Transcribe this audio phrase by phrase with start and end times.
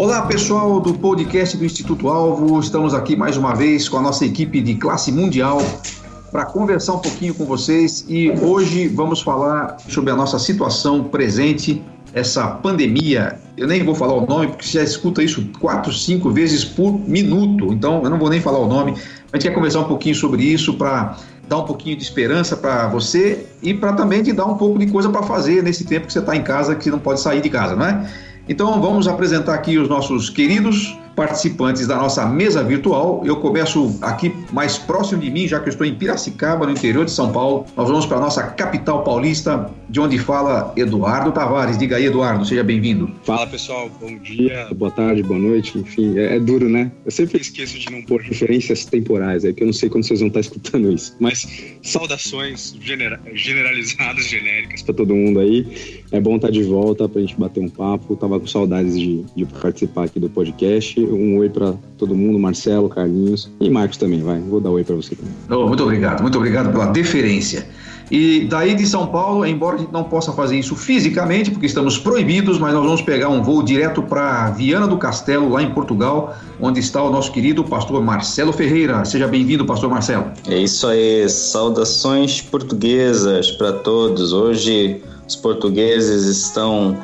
[0.00, 2.58] Olá, pessoal do podcast do Instituto Alvo.
[2.58, 5.58] Estamos aqui mais uma vez com a nossa equipe de classe mundial
[6.32, 11.84] para conversar um pouquinho com vocês e hoje vamos falar sobre a nossa situação presente,
[12.14, 13.38] essa pandemia.
[13.58, 16.98] Eu nem vou falar o nome porque você já escuta isso quatro, cinco vezes por
[16.98, 18.92] minuto, então eu não vou nem falar o nome.
[19.30, 22.88] A gente quer conversar um pouquinho sobre isso para dar um pouquinho de esperança para
[22.88, 26.12] você e para também te dar um pouco de coisa para fazer nesse tempo que
[26.14, 28.29] você está em casa, que você não pode sair de casa, não é?
[28.50, 33.22] Então vamos apresentar aqui os nossos queridos participantes da nossa mesa virtual.
[33.24, 37.04] Eu começo aqui mais próximo de mim, já que eu estou em Piracicaba, no interior
[37.04, 37.66] de São Paulo.
[37.76, 41.76] Nós vamos para a nossa capital paulista, de onde fala Eduardo Tavares.
[41.76, 43.10] Diga aí, Eduardo, seja bem-vindo.
[43.24, 46.90] Fala pessoal, bom dia, boa tarde, boa noite, enfim, é, é, duro, né?
[47.04, 50.20] Eu sempre esqueço de não pôr referências temporais, é que eu não sei quando vocês
[50.20, 51.16] vão estar escutando isso.
[51.18, 51.46] Mas
[51.82, 56.02] saudações genera generalizadas, genéricas para todo mundo aí.
[56.12, 58.16] É bom estar de volta para a gente bater um papo.
[58.16, 62.88] Tava com saudades de, de participar aqui do podcast um oi para todo mundo, Marcelo,
[62.88, 64.40] Carlinhos e Marcos também, vai.
[64.40, 65.32] Vou dar um oi para você também.
[65.50, 67.66] Oh, muito obrigado, muito obrigado pela deferência.
[68.10, 71.96] E daí de São Paulo, embora a gente não possa fazer isso fisicamente, porque estamos
[71.96, 76.36] proibidos, mas nós vamos pegar um voo direto para Viana do Castelo, lá em Portugal,
[76.60, 79.04] onde está o nosso querido pastor Marcelo Ferreira.
[79.04, 80.24] Seja bem-vindo, pastor Marcelo.
[80.48, 84.32] É isso aí, saudações portuguesas para todos.
[84.32, 86.98] Hoje os portugueses estão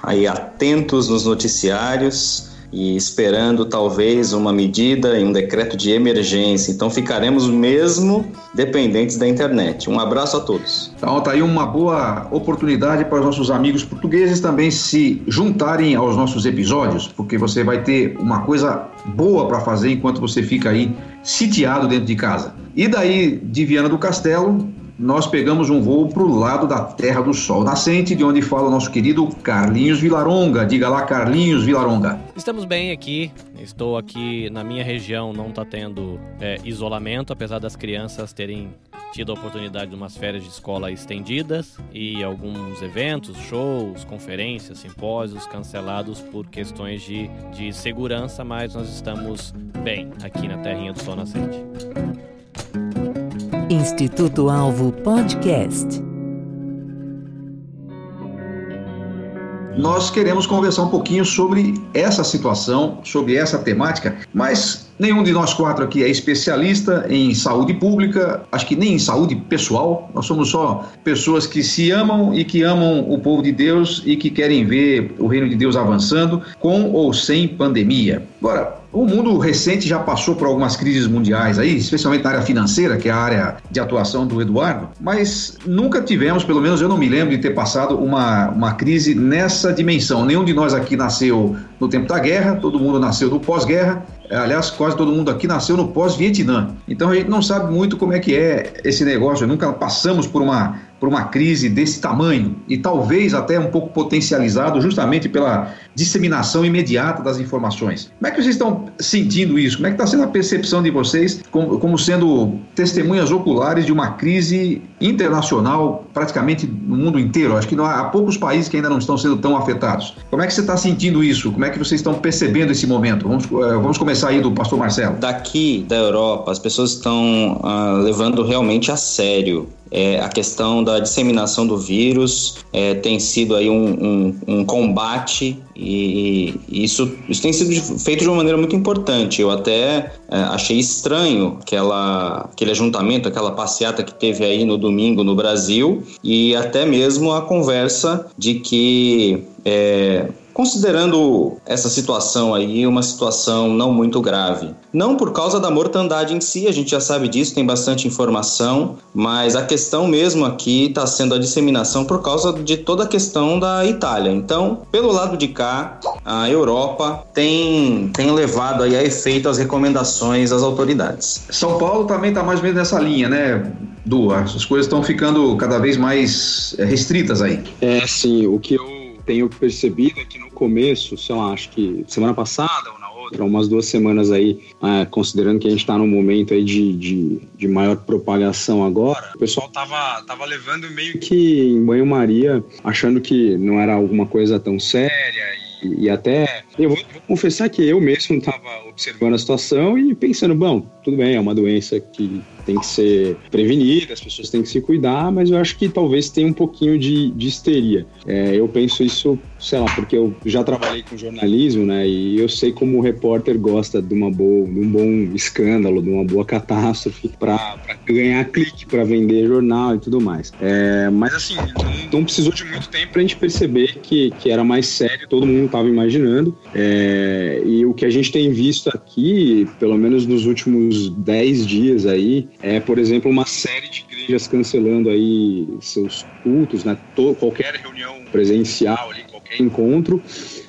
[0.00, 6.72] aí atentos nos noticiários e esperando talvez uma medida e um decreto de emergência.
[6.72, 9.90] Então ficaremos mesmo dependentes da internet.
[9.90, 10.90] Um abraço a todos.
[10.96, 16.16] Então tá aí uma boa oportunidade para os nossos amigos portugueses também se juntarem aos
[16.16, 20.94] nossos episódios, porque você vai ter uma coisa boa para fazer enquanto você fica aí
[21.22, 22.54] sitiado dentro de casa.
[22.74, 24.66] E daí de Viana do Castelo,
[25.02, 28.68] nós pegamos um voo para o lado da Terra do Sol Nascente, de onde fala
[28.68, 30.64] o nosso querido Carlinhos Vilaronga.
[30.64, 32.20] Diga lá, Carlinhos Vilaronga.
[32.36, 33.32] Estamos bem aqui.
[33.58, 38.70] Estou aqui na minha região, não está tendo é, isolamento, apesar das crianças terem
[39.12, 45.46] tido a oportunidade de umas férias de escola estendidas e alguns eventos, shows, conferências, simpósios
[45.48, 51.16] cancelados por questões de, de segurança, mas nós estamos bem aqui na Terrinha do Sol
[51.16, 51.60] Nascente.
[53.72, 56.02] Instituto Alvo Podcast.
[59.78, 65.54] Nós queremos conversar um pouquinho sobre essa situação, sobre essa temática, mas nenhum de nós
[65.54, 70.10] quatro aqui é especialista em saúde pública, acho que nem em saúde pessoal.
[70.14, 74.16] Nós somos só pessoas que se amam e que amam o povo de Deus e
[74.18, 78.22] que querem ver o reino de Deus avançando com ou sem pandemia.
[78.38, 82.96] Agora, o mundo recente já passou por algumas crises mundiais aí, especialmente na área financeira,
[82.98, 86.98] que é a área de atuação do Eduardo, mas nunca tivemos, pelo menos eu não
[86.98, 90.26] me lembro de ter passado uma, uma crise nessa dimensão.
[90.26, 94.04] Nenhum de nós aqui nasceu no tempo da guerra, todo mundo nasceu no pós-guerra,
[94.34, 96.74] aliás, quase todo mundo aqui nasceu no pós-Vietnã.
[96.88, 100.42] Então a gente não sabe muito como é que é esse negócio, nunca passamos por
[100.42, 106.64] uma por uma crise desse tamanho e talvez até um pouco potencializado justamente pela disseminação
[106.64, 108.12] imediata das informações.
[108.20, 109.78] Como é que vocês estão sentindo isso?
[109.78, 113.92] Como é que está sendo a percepção de vocês como, como sendo testemunhas oculares de
[113.92, 117.56] uma crise internacional praticamente no mundo inteiro?
[117.56, 120.16] Acho que não há, há poucos países que ainda não estão sendo tão afetados.
[120.30, 121.50] Como é que você está sentindo isso?
[121.50, 123.26] Como é que vocês estão percebendo esse momento?
[123.26, 125.16] Vamos, uh, vamos começar aí do pastor Marcelo.
[125.18, 130.98] Daqui da Europa, as pessoas estão uh, levando realmente a sério é, a questão da
[130.98, 137.42] disseminação do vírus é, tem sido aí um, um, um combate e, e, isso, isso
[137.42, 139.42] tem sido feito de uma maneira muito importante.
[139.42, 145.22] Eu até é, achei estranho aquela, aquele ajuntamento, aquela passeata que teve aí no domingo
[145.22, 153.02] no Brasil e até mesmo a conversa de que é, Considerando essa situação aí uma
[153.02, 157.28] situação não muito grave, não por causa da mortandade em si, a gente já sabe
[157.28, 162.52] disso, tem bastante informação, mas a questão mesmo aqui está sendo a disseminação por causa
[162.52, 164.30] de toda a questão da Itália.
[164.30, 170.50] Então, pelo lado de cá, a Europa tem, tem levado aí a efeito as recomendações
[170.50, 171.44] das autoridades.
[171.50, 173.72] São Paulo também está mais ou menos nessa linha, né?
[174.04, 177.62] Du, as coisas estão ficando cada vez mais eh, restritas aí.
[177.80, 178.46] É, sim.
[178.48, 178.91] O que eu
[179.24, 183.44] tenho percebido é que no começo, sei lá, acho que semana passada ou na outra,
[183.44, 187.40] umas duas semanas aí, é, considerando que a gente está num momento aí de, de,
[187.56, 193.56] de, maior propagação agora, o pessoal tava, tava levando meio que em banho-maria, achando que
[193.56, 195.44] não era alguma coisa tão séria
[195.82, 200.54] e, e até, eu vou, confessar que eu mesmo estava observando a situação e pensando,
[200.54, 204.68] bom, tudo bem, é uma doença que tem que ser prevenida, as pessoas têm que
[204.68, 208.06] se cuidar, mas eu acho que talvez tenha um pouquinho de, de histeria.
[208.26, 212.48] É, eu penso isso, sei lá, porque eu já trabalhei com jornalismo, né, e eu
[212.48, 216.44] sei como o repórter gosta de uma boa, de um bom escândalo, de uma boa
[216.44, 217.76] catástrofe para
[218.06, 220.54] ganhar clique, para vender jornal e tudo mais.
[220.60, 224.50] É, mas assim, não, não precisou de muito tempo para a gente perceber que, que
[224.50, 226.56] era mais sério, todo mundo estava imaginando.
[226.74, 232.06] É, e o que a gente tem visto aqui, pelo menos nos últimos 10 dias
[232.06, 236.96] aí, é, por exemplo, uma série de igrejas cancelando aí seus cultos, né?
[237.14, 240.22] Todo, qualquer reunião presencial ali, qualquer encontro.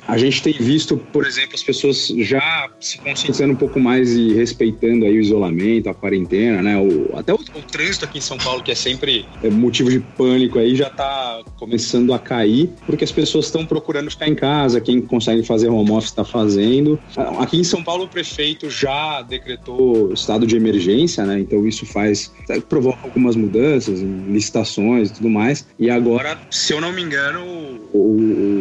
[0.08, 4.34] A gente tem visto, por exemplo, as pessoas já se conscientizando um pouco mais e
[4.34, 6.78] respeitando aí o isolamento, a quarentena, né?
[6.78, 10.00] O, até o, o trânsito aqui em São Paulo, que é sempre é, motivo de
[10.00, 14.82] pânico aí, já está começando a cair, porque as pessoas estão procurando ficar em casa,
[14.82, 17.00] quem consegue fazer home office está fazendo.
[17.40, 21.40] Aqui em São Paulo, o prefeito já decretou estado de emergência, né?
[21.40, 22.32] Então isso faz,
[22.68, 25.66] provoca algumas mudanças licitações e tudo mais.
[25.80, 27.42] E agora, se eu não me engano,
[27.94, 28.53] o, o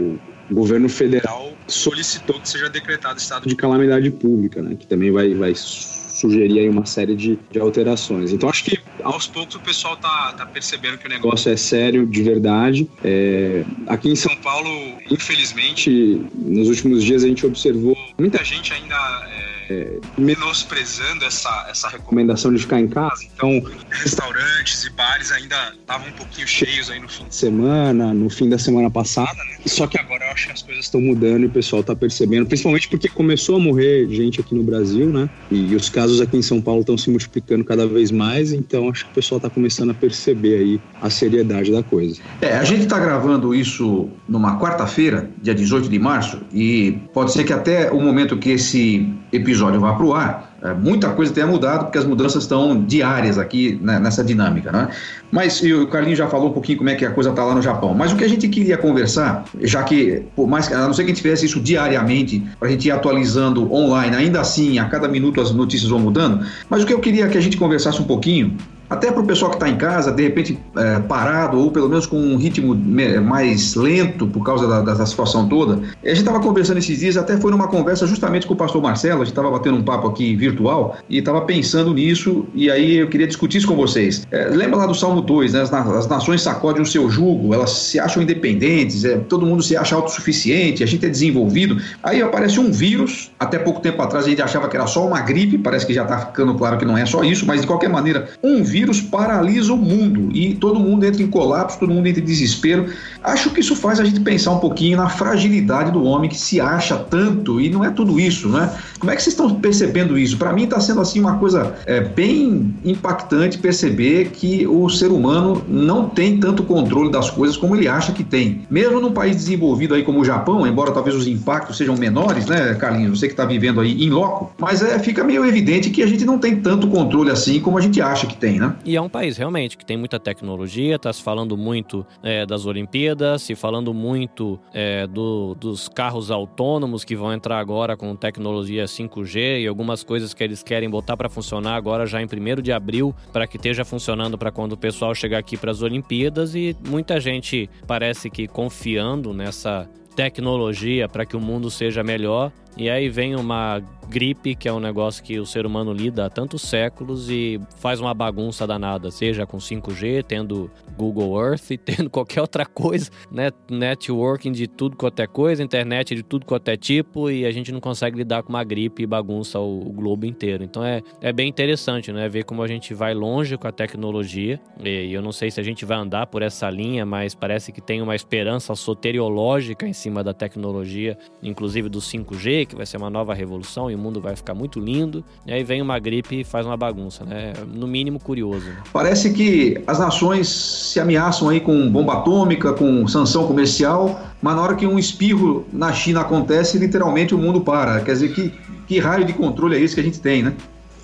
[0.52, 5.34] o governo federal solicitou que seja decretado estado de calamidade pública, né, que também vai,
[5.34, 8.32] vai sugerir aí uma série de, de alterações.
[8.32, 12.06] Então acho que aos poucos o pessoal tá, tá percebendo que o negócio é sério,
[12.06, 12.88] de verdade.
[13.02, 14.68] É, aqui em São Paulo,
[15.10, 18.94] infelizmente, nos últimos dias a gente observou muita gente ainda
[19.30, 23.24] é, é, menosprezando essa, essa recomendação de ficar em casa.
[23.34, 28.28] Então, restaurantes e bares ainda estavam um pouquinho cheios aí no fim de semana, no
[28.28, 29.56] fim da semana passada, né?
[29.64, 32.46] Só que agora eu acho que as coisas estão mudando e o pessoal está percebendo,
[32.46, 35.30] principalmente porque começou a morrer gente aqui no Brasil, né?
[35.50, 39.06] E os casos aqui em São Paulo estão se multiplicando cada vez mais, então acho
[39.06, 42.20] que o pessoal está começando a perceber aí a seriedade da coisa.
[42.40, 47.44] É, a gente está gravando isso numa quarta-feira, dia 18 de março, e pode ser
[47.44, 51.46] que até o momento que esse episódio vá para o ar, é, muita coisa tenha
[51.46, 54.88] mudado, porque as mudanças estão diárias aqui né, nessa dinâmica, né?
[55.30, 57.62] Mas o Carlinhos já falou um pouquinho como é que a coisa está lá no
[57.62, 57.94] Japão.
[57.94, 61.10] Mas o que a gente queria conversar, já que, por mais a não ser que
[61.10, 65.08] a gente fizesse isso diariamente, para a gente ir atualizando online, ainda assim, a cada
[65.08, 68.04] minuto as notícias vão mudando, mas o que eu queria que a gente conversasse um
[68.04, 68.56] pouquinho
[68.92, 72.04] até para o pessoal que está em casa, de repente é, parado, ou pelo menos
[72.04, 75.80] com um ritmo mais lento por causa da, da situação toda.
[76.04, 79.22] A gente estava conversando esses dias, até foi numa conversa justamente com o pastor Marcelo,
[79.22, 83.08] a gente estava batendo um papo aqui virtual e estava pensando nisso, e aí eu
[83.08, 84.26] queria discutir isso com vocês.
[84.30, 85.62] É, lembra lá do Salmo 2, né?
[85.62, 89.74] As, as, nações sacodem o seu jugo, elas se acham independentes, é, todo mundo se
[89.74, 91.80] acha autossuficiente, a gente é desenvolvido.
[92.02, 95.20] Aí aparece um vírus, até pouco tempo atrás a gente achava que era só uma
[95.20, 97.88] gripe, parece que já está ficando claro que não é só isso, mas de qualquer
[97.88, 102.08] maneira, um vírus vírus paralisa o mundo e todo mundo entra em colapso, todo mundo
[102.08, 102.86] entra em desespero.
[103.22, 106.60] Acho que isso faz a gente pensar um pouquinho na fragilidade do homem que se
[106.60, 108.72] acha tanto e não é tudo isso, né?
[108.98, 110.36] Como é que vocês estão percebendo isso?
[110.36, 115.62] Para mim está sendo assim uma coisa é, bem impactante perceber que o ser humano
[115.68, 118.62] não tem tanto controle das coisas como ele acha que tem.
[118.68, 122.74] Mesmo num país desenvolvido aí como o Japão, embora talvez os impactos sejam menores, né,
[122.74, 123.20] Carlinhos?
[123.20, 126.24] Você que está vivendo aí em loco, mas é, fica meio evidente que a gente
[126.24, 128.71] não tem tanto controle assim como a gente acha que tem, né?
[128.84, 132.66] E é um país realmente que tem muita tecnologia, está se falando muito é, das
[132.66, 138.84] Olimpíadas, se falando muito é, do, dos carros autônomos que vão entrar agora com tecnologia
[138.84, 142.72] 5G e algumas coisas que eles querem botar para funcionar agora já em 1 de
[142.72, 146.76] abril, para que esteja funcionando para quando o pessoal chegar aqui para as Olimpíadas e
[146.88, 152.52] muita gente parece que confiando nessa tecnologia para que o mundo seja melhor.
[152.76, 156.30] E aí vem uma gripe, que é um negócio que o ser humano lida há
[156.30, 162.10] tantos séculos e faz uma bagunça danada, seja com 5G, tendo Google Earth e tendo
[162.10, 163.50] qualquer outra coisa, né?
[163.70, 167.72] Networking de tudo quanto é coisa, internet de tudo quanto é tipo, e a gente
[167.72, 170.62] não consegue lidar com uma gripe e bagunça o, o globo inteiro.
[170.62, 172.28] Então é, é bem interessante, né?
[172.28, 174.60] Ver como a gente vai longe com a tecnologia.
[174.82, 177.80] E eu não sei se a gente vai andar por essa linha, mas parece que
[177.80, 183.10] tem uma esperança soteriológica em cima da tecnologia, inclusive do 5G, que vai ser uma
[183.10, 185.24] nova revolução e o mundo vai ficar muito lindo.
[185.46, 187.52] E aí vem uma gripe e faz uma bagunça, né?
[187.66, 188.66] No mínimo curioso.
[188.66, 188.76] Né?
[188.92, 194.62] Parece que as nações se ameaçam aí com bomba atômica, com sanção comercial, mas na
[194.62, 198.00] hora que um espirro na China acontece, literalmente o mundo para.
[198.00, 198.52] Quer dizer, que,
[198.86, 200.54] que raio de controle é esse que a gente tem, né?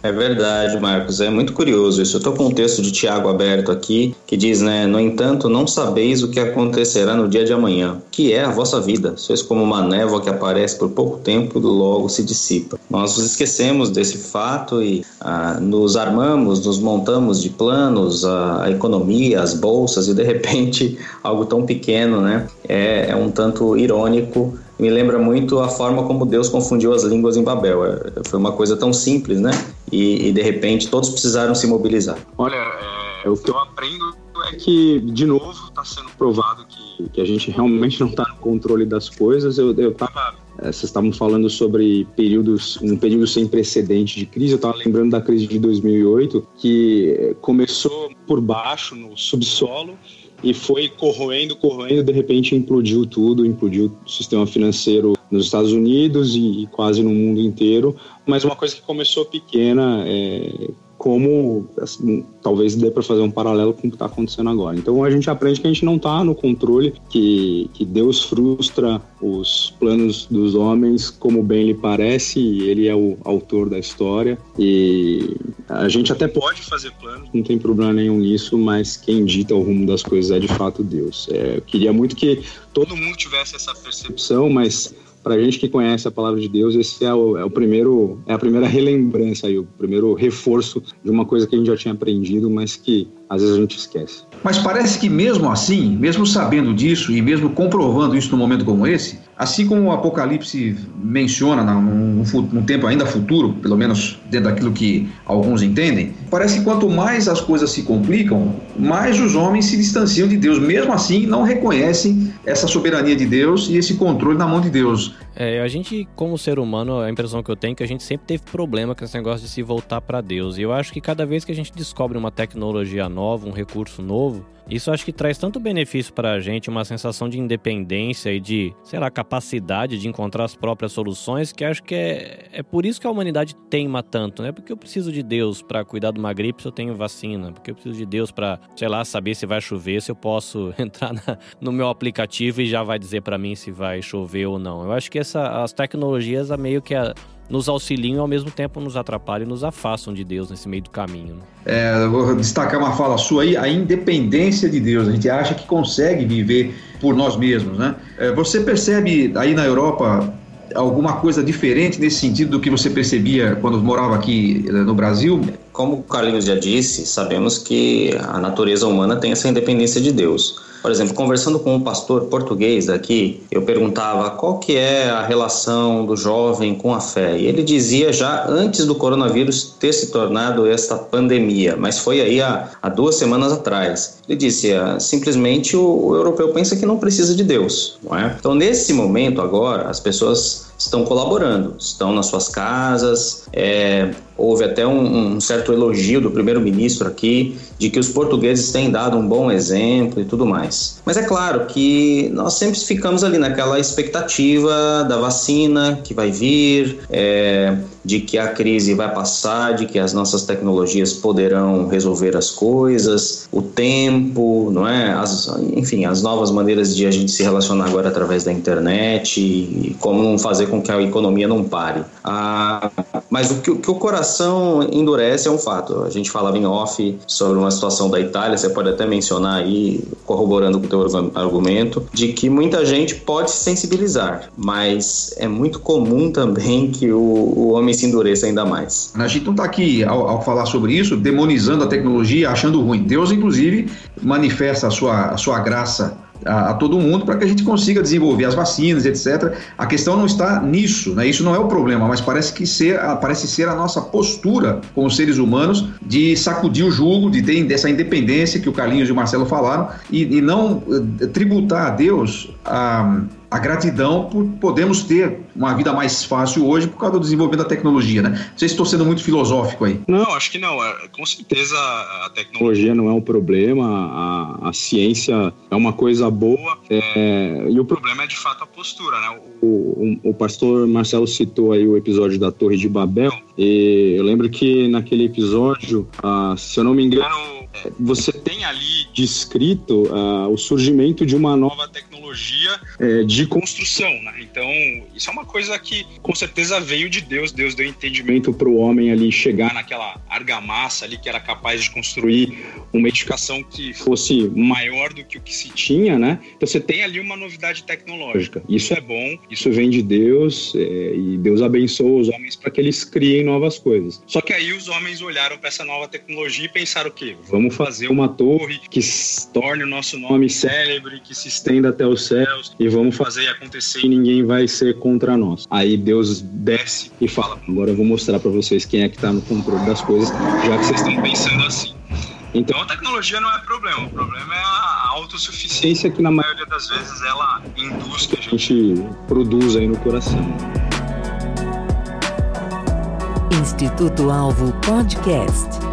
[0.02, 1.20] É verdade, Marcos.
[1.20, 2.16] É muito curioso isso.
[2.16, 4.86] Eu estou com um texto de Tiago aberto aqui que diz, né?
[4.86, 8.80] No entanto, não sabeis o que acontecerá no dia de amanhã, que é a vossa
[8.80, 9.14] vida.
[9.16, 12.78] Sois como uma névoa que aparece por pouco tempo e logo se dissipa.
[12.88, 18.70] Nós nos esquecemos desse fato e ah, nos armamos, nos montamos de planos, a, a,
[18.70, 22.46] economia, as bolsas e de repente algo tão pequeno, né?
[22.68, 27.36] É, é um tanto irônico me lembra muito a forma como Deus confundiu as línguas
[27.36, 27.84] em Babel.
[27.84, 29.50] É, foi uma coisa tão simples, né?
[29.90, 32.18] E, e de repente todos precisaram se mobilizar.
[32.36, 32.56] Olha,
[33.24, 34.16] é, o que eu aprendo
[34.46, 38.36] é que, de novo, está sendo provado que, que a gente realmente não está no
[38.36, 39.58] controle das coisas.
[39.58, 44.52] Eu, eu tava é, vocês estavam falando sobre períodos, um período sem precedente de crise.
[44.52, 49.96] Eu estava lembrando da crise de 2008, que começou por baixo, no subsolo,
[50.42, 56.34] e foi corroendo, corroendo, de repente implodiu tudo, implodiu o sistema financeiro nos Estados Unidos
[56.34, 57.96] e, e quase no mundo inteiro.
[58.24, 63.72] Mas uma coisa que começou pequena, é, como assim, talvez dê para fazer um paralelo
[63.72, 64.76] com o que está acontecendo agora.
[64.76, 69.00] Então a gente aprende que a gente não está no controle, que, que Deus frustra
[69.22, 74.36] os planos dos homens como bem lhe parece, e ele é o autor da história.
[74.58, 75.36] E
[75.68, 79.62] a gente até pode fazer planos, não tem problema nenhum nisso, mas quem dita o
[79.62, 81.28] rumo das coisas é de fato Deus.
[81.30, 82.42] É, eu queria muito que
[82.74, 84.92] todo mundo tivesse essa percepção, mas
[85.28, 88.32] para gente que conhece a palavra de Deus, esse é o, é o primeiro, é
[88.32, 91.92] a primeira relembrança aí, o primeiro reforço de uma coisa que a gente já tinha
[91.92, 94.22] aprendido, mas que às vezes a gente esquece.
[94.42, 98.86] Mas parece que mesmo assim, mesmo sabendo disso e mesmo comprovando isso num momento como
[98.86, 104.72] esse, assim como o Apocalipse menciona num, num tempo ainda futuro, pelo menos dentro daquilo
[104.72, 109.76] que alguns entendem, parece que quanto mais as coisas se complicam, mais os homens se
[109.76, 110.58] distanciam de Deus.
[110.58, 115.14] Mesmo assim, não reconhecem essa soberania de Deus e esse controle na mão de Deus.
[115.34, 118.02] É, a gente, como ser humano, a impressão que eu tenho é que a gente
[118.02, 120.58] sempre teve problema com esse negócio de se voltar para Deus.
[120.58, 124.02] E eu acho que cada vez que a gente descobre uma tecnologia nova, um recurso
[124.02, 128.38] novo, isso acho que traz tanto benefício para a gente, uma sensação de independência e
[128.38, 132.84] de, sei lá, capacidade de encontrar as próprias soluções, que acho que é, é por
[132.84, 134.52] isso que a humanidade teima tanto, né?
[134.52, 137.70] Porque eu preciso de Deus para cuidar de uma gripe se eu tenho vacina, porque
[137.70, 141.12] eu preciso de Deus para, sei lá, saber se vai chover, se eu posso entrar
[141.12, 144.84] na, no meu aplicativo e já vai dizer para mim se vai chover ou não.
[144.84, 147.14] Eu acho que essa, as tecnologias meio que a,
[147.48, 150.82] nos auxiliam e ao mesmo tempo nos atrapalham e nos afastam de Deus nesse meio
[150.82, 151.36] do caminho.
[151.36, 151.42] Né?
[151.64, 155.08] É, vou destacar uma fala sua aí, a independência de Deus.
[155.08, 157.94] A gente acha que consegue viver por nós mesmos, né?
[158.18, 160.32] É, você percebe aí na Europa
[160.74, 165.40] alguma coisa diferente nesse sentido do que você percebia quando morava aqui eh, no Brasil?
[165.72, 170.67] Como o Carlinhos já disse, sabemos que a natureza humana tem essa independência de Deus.
[170.88, 176.06] Por exemplo, conversando com um pastor português aqui, eu perguntava qual que é a relação
[176.06, 177.38] do jovem com a fé.
[177.38, 182.40] E ele dizia já antes do coronavírus ter se tornado esta pandemia, mas foi aí
[182.40, 184.16] há, há duas semanas atrás.
[184.26, 188.34] Ele ah, simplesmente o, o europeu pensa que não precisa de Deus, não é?
[188.38, 194.86] Então, nesse momento agora, as pessoas estão colaborando, estão nas suas casas, é, houve até
[194.86, 199.50] um, um certo elogio do primeiro-ministro aqui de que os portugueses têm dado um bom
[199.50, 201.00] exemplo e tudo mais.
[201.04, 207.00] Mas é claro que nós sempre ficamos ali naquela expectativa da vacina que vai vir,
[207.10, 207.76] é,
[208.08, 213.46] de que a crise vai passar, de que as nossas tecnologias poderão resolver as coisas,
[213.52, 215.12] o tempo, não é?
[215.12, 215.46] As,
[215.76, 220.38] enfim, as novas maneiras de a gente se relacionar agora através da internet e como
[220.38, 222.02] fazer com que a economia não pare.
[222.24, 222.90] Ah,
[223.28, 226.02] mas o que, o que o coração endurece é um fato.
[226.02, 230.02] A gente falava em off sobre uma situação da Itália, você pode até mencionar aí,
[230.24, 235.78] corroborando com o teu argumento, de que muita gente pode se sensibilizar, mas é muito
[235.78, 239.12] comum também que o, o homem se endureça ainda mais.
[239.14, 243.02] A gente não está aqui, ao, ao, falar sobre isso, demonizando a tecnologia, achando ruim.
[243.02, 243.88] Deus, inclusive,
[244.22, 248.02] manifesta a sua, a sua graça a, a, todo mundo para que a gente consiga
[248.02, 249.54] desenvolver as vacinas, etc.
[249.76, 251.26] A questão não está nisso, né?
[251.26, 255.10] Isso não é o problema, mas parece que ser, parece ser a nossa postura como
[255.10, 259.14] seres humanos de sacudir o jugo, de ter dessa independência que o Carlinhos e o
[259.14, 260.82] Marcelo falaram e, e não
[261.20, 266.86] eh, tributar a Deus a a gratidão por podermos ter uma vida mais fácil hoje
[266.86, 268.30] por causa do desenvolvimento da tecnologia, né?
[268.30, 270.00] Não sei se estou sendo muito filosófico aí.
[270.06, 270.82] Não, acho que não.
[270.84, 273.86] É, com certeza a tecnologia não é um problema,
[274.62, 278.66] a, a ciência é uma coisa boa é, e o problema é de fato a
[278.66, 279.38] postura, né?
[279.62, 284.24] O, o, o, pastor Marcelo citou aí o episódio da Torre de Babel e eu
[284.24, 287.57] lembro que naquele episódio, ah, se eu não me engano,
[287.98, 294.34] você tem ali descrito uh, o surgimento de uma nova tecnologia é, de construção, né?
[294.40, 294.68] Então,
[295.14, 297.52] isso é uma coisa que com certeza veio de Deus.
[297.52, 301.90] Deus deu entendimento para o homem ali chegar naquela argamassa ali que era capaz de
[301.90, 302.58] construir
[302.92, 306.40] uma edificação que fosse maior do que o que se tinha, né?
[306.56, 308.62] Então você tem ali uma novidade tecnológica.
[308.68, 312.80] Isso é bom, isso vem de Deus é, e Deus abençoa os homens para que
[312.80, 314.22] eles criem novas coisas.
[314.26, 317.36] Só que aí os homens olharam para essa nova tecnologia e pensaram o quê?
[317.48, 319.00] Vamos fazer uma torre que
[319.52, 324.00] torne o nosso nome célebre, que se estenda até os céus e vamos fazer acontecer
[324.04, 325.66] e ninguém vai ser contra nós.
[325.70, 329.32] Aí Deus desce e fala: agora eu vou mostrar para vocês quem é que está
[329.32, 331.94] no controle das coisas, já que vocês estão pensando assim.
[332.54, 336.88] Então a tecnologia não é problema, o problema é a autossuficiência que na maioria das
[336.88, 338.94] vezes ela induz que a gente
[339.26, 340.40] produz aí no coração.
[343.60, 345.87] Instituto Alvo Podcast.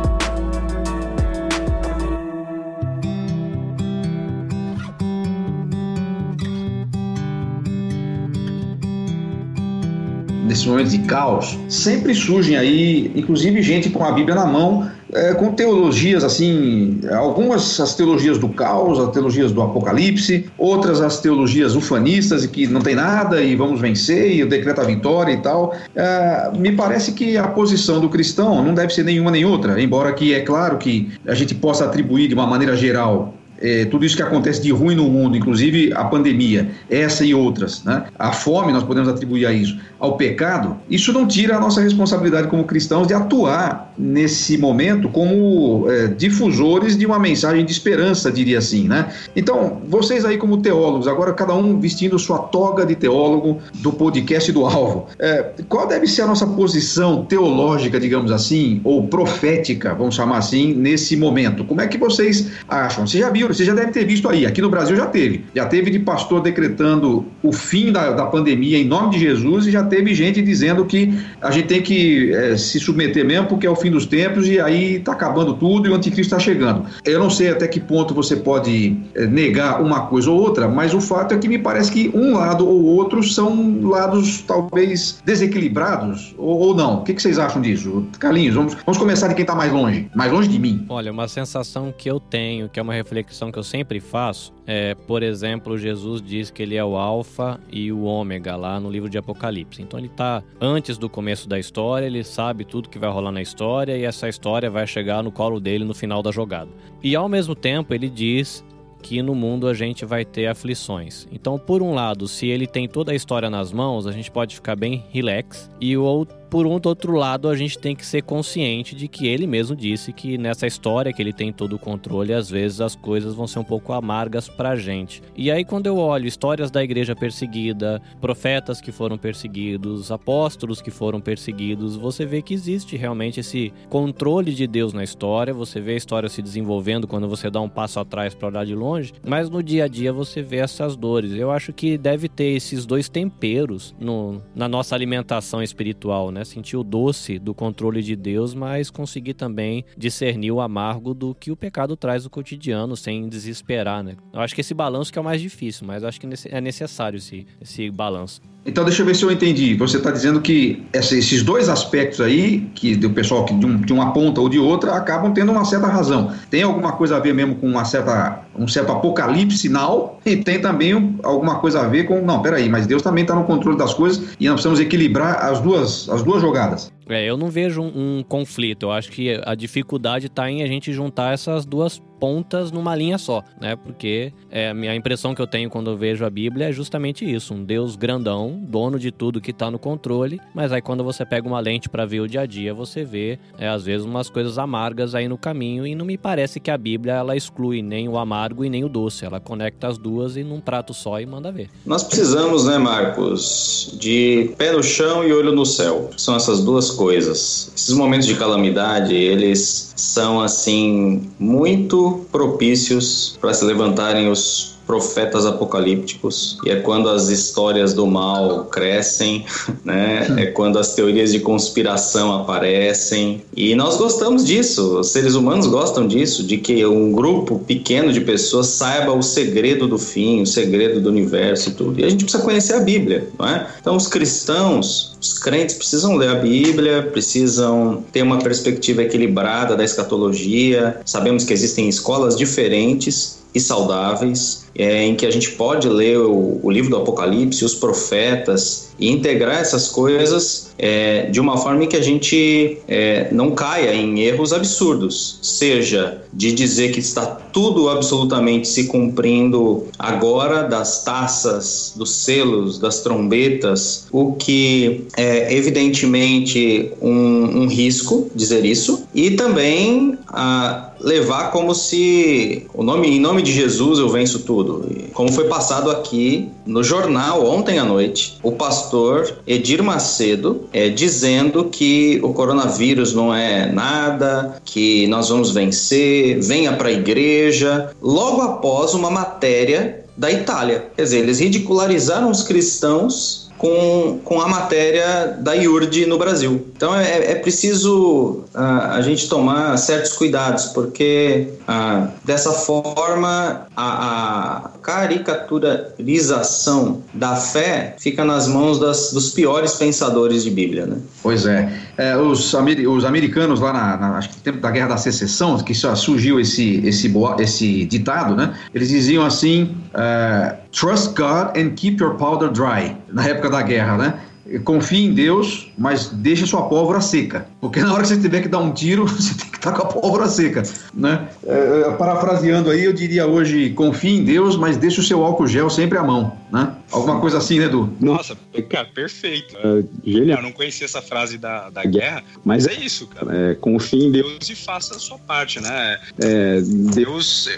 [10.66, 15.52] Momentos de caos, sempre surgem aí, inclusive gente com a Bíblia na mão, é, com
[15.54, 22.44] teologias assim, algumas as teologias do caos, as teologias do apocalipse, outras as teologias ufanistas
[22.44, 25.76] e que não tem nada e vamos vencer e o decreto a vitória e tal.
[25.96, 30.12] É, me parece que a posição do cristão não deve ser nenhuma nem outra, embora
[30.14, 33.34] que é claro que a gente possa atribuir de uma maneira geral
[33.66, 37.84] é, tudo isso que acontece de ruim no mundo, inclusive a pandemia, essa e outras,
[37.84, 38.06] né?
[38.18, 42.48] a fome, nós podemos atribuir a isso, ao pecado, isso não tira a nossa responsabilidade
[42.48, 48.60] como cristãos de atuar nesse momento como é, difusores de uma mensagem de esperança, diria
[48.60, 48.88] assim.
[48.88, 49.12] Né?
[49.36, 54.52] Então, vocês aí como teólogos, agora cada um vestindo sua toga de teólogo do podcast
[54.52, 60.14] do Alvo, é, qual deve ser a nossa posição teológica, digamos assim, ou profética, vamos
[60.14, 61.64] chamar assim, nesse momento?
[61.64, 63.08] Como é que vocês acham?
[63.08, 65.46] Você já viu você já deve ter visto aí, aqui no Brasil já teve.
[65.56, 69.72] Já teve de pastor decretando o fim da, da pandemia em nome de Jesus e
[69.72, 73.70] já teve gente dizendo que a gente tem que é, se submeter mesmo porque é
[73.70, 76.86] o fim dos tempos e aí está acabando tudo e o anticristo está chegando.
[77.04, 80.94] Eu não sei até que ponto você pode é, negar uma coisa ou outra, mas
[80.94, 86.36] o fato é que me parece que um lado ou outro são lados talvez desequilibrados
[86.38, 87.00] ou, ou não.
[87.00, 88.06] O que, que, vocês acham disso?
[88.20, 90.86] Carlinhos, vamos, vamos começar de quem está mais longe, mais longe de mim.
[90.90, 94.54] Olha, uma sensação que eu tenho, que é uma reflexão reflexão que eu sempre faço
[94.65, 98.89] é, por exemplo, Jesus diz que ele é o Alfa e o Ômega lá no
[98.89, 99.82] livro de Apocalipse.
[99.82, 103.42] Então ele está antes do começo da história, ele sabe tudo que vai rolar na
[103.42, 106.70] história e essa história vai chegar no colo dele no final da jogada.
[107.04, 108.63] E ao mesmo tempo ele diz
[109.04, 111.27] que no mundo a gente vai ter aflições.
[111.32, 114.56] Então, por um lado, se ele tem toda a história nas mãos, a gente pode
[114.56, 115.70] ficar bem relax.
[115.80, 119.27] E o outro por um outro lado, a gente tem que ser consciente de que
[119.27, 122.96] ele mesmo disse que nessa história que ele tem todo o controle, às vezes as
[122.96, 125.22] coisas vão ser um pouco amargas pra gente.
[125.36, 130.92] E aí, quando eu olho histórias da igreja perseguida, profetas que foram perseguidos, apóstolos que
[130.92, 135.94] foram perseguidos, você vê que existe realmente esse controle de Deus na história, você vê
[135.94, 139.50] a história se desenvolvendo quando você dá um passo atrás para olhar de longe, mas
[139.50, 141.34] no dia a dia você vê essas dores.
[141.34, 146.46] Eu acho que deve ter esses dois temperos no, na nossa alimentação espiritual, né?
[146.46, 151.50] Sentir o doce do controle de Deus, mas conseguir também discernir o amargo do que
[151.52, 154.16] o pecado traz no cotidiano, sem desesperar, né?
[154.34, 157.18] Eu acho que esse balanço que é o mais difícil, mas acho que é necessário
[157.18, 158.42] esse, esse balanço.
[158.66, 159.75] Então, deixa eu ver se eu entendi.
[159.75, 163.94] Você está dizendo que esses dois aspectos aí, que do pessoal que de, um, de,
[163.94, 166.32] uma ponta ou de outra, acabam tendo uma certa razão.
[166.50, 170.60] Tem alguma coisa a ver mesmo com uma certa, um certo apocalipse sinal e tem
[170.60, 173.94] também alguma coisa a ver com, não, peraí, mas Deus também está no controle das
[173.94, 176.92] coisas e nós precisamos equilibrar as duas, as duas jogadas.
[177.07, 178.83] É, eu não vejo um, um conflito.
[178.83, 183.18] Eu acho que a dificuldade está em a gente juntar essas duas pontas numa linha
[183.18, 183.75] só, né?
[183.75, 187.53] Porque é, a impressão que eu tenho quando eu vejo a Bíblia é justamente isso:
[187.53, 191.48] um Deus grandão, dono de tudo que está no controle, mas aí quando você pega
[191.48, 194.57] uma lente para ver o dia a dia, você vê é, às vezes umas coisas
[194.57, 198.18] amargas aí no caminho e não me parece que a Bíblia ela exclui nem o
[198.18, 201.51] amargo e nem o doce, ela conecta as duas em num prato só e manda
[201.51, 201.70] ver.
[201.85, 206.09] Nós precisamos, né, Marcos, de pé no chão e olho no céu.
[206.18, 207.72] São essas duas coisas.
[207.75, 216.58] Esses momentos de calamidade, eles são assim muito propícios para se levantarem os profetas apocalípticos
[216.64, 219.46] e é quando as histórias do mal crescem,
[219.84, 220.28] né?
[220.38, 225.00] É quando as teorias de conspiração aparecem e nós gostamos disso.
[225.00, 229.88] Os seres humanos gostam disso, de que um grupo pequeno de pessoas saiba o segredo
[229.88, 232.00] do fim, o segredo do universo e tudo.
[232.00, 233.68] E a gente precisa conhecer a Bíblia, não é?
[233.80, 239.84] Então os cristãos, os crentes precisam ler a Bíblia, precisam ter uma perspectiva equilibrada da
[239.84, 241.00] escatologia.
[241.06, 246.59] Sabemos que existem escolas diferentes e saudáveis é, em que a gente pode ler o,
[246.61, 251.88] o livro do Apocalipse, os profetas, e integrar essas coisas é, de uma forma em
[251.88, 257.90] que a gente é, não caia em erros absurdos, seja de dizer que está tudo
[257.90, 267.64] absolutamente se cumprindo agora, das taças, dos selos, das trombetas, o que é evidentemente um,
[267.64, 273.51] um risco dizer isso, e também a levar como se o nome em nome de
[273.53, 274.65] Jesus eu venço tudo.
[275.14, 281.66] Como foi passado aqui no jornal ontem à noite, o pastor Edir Macedo é, dizendo
[281.66, 288.42] que o coronavírus não é nada, que nós vamos vencer, venha para a igreja, logo
[288.42, 290.88] após uma matéria da Itália.
[290.96, 296.68] Quer dizer, eles ridicularizaram os cristãos com, com a matéria da IURD no Brasil.
[296.78, 304.68] Então é, é preciso uh, a gente tomar certos cuidados, porque uh, dessa forma a,
[304.68, 310.86] a, caricaturização da fé fica nas mãos das, dos piores pensadores de Bíblia.
[310.86, 310.98] Né?
[311.24, 311.68] Pois é.
[311.98, 315.58] é os, os americanos lá na, na, acho que no tempo da Guerra da Secessão,
[315.58, 318.54] que surgiu esse, esse, esse ditado, né?
[318.75, 319.75] eles diziam assim.
[319.96, 324.20] Uh, Trust God and keep your powder dry, na época da guerra, né?
[324.64, 327.48] confie em Deus, mas deixe sua pólvora seca.
[327.59, 329.81] Porque na hora que você tiver que dar um tiro, você tem que estar com
[329.81, 330.64] a pólvora seca.
[330.94, 331.27] Né?
[331.46, 335.48] É, é, parafraseando aí, eu diria hoje: confie em Deus, mas deixe o seu álcool
[335.48, 336.33] gel sempre à mão.
[336.51, 336.72] Né?
[336.96, 337.94] Alguma coisa assim, né, Edu?
[338.00, 338.38] Nossa,
[338.70, 339.55] cara, perfeito.
[339.58, 340.40] É, genial.
[340.40, 343.51] Eu não conhecia essa frase da, da guerra, mas é isso, cara.
[343.51, 346.00] É, confie em Deus e faça a sua parte, né?
[346.20, 346.62] É,
[346.94, 347.50] Deus,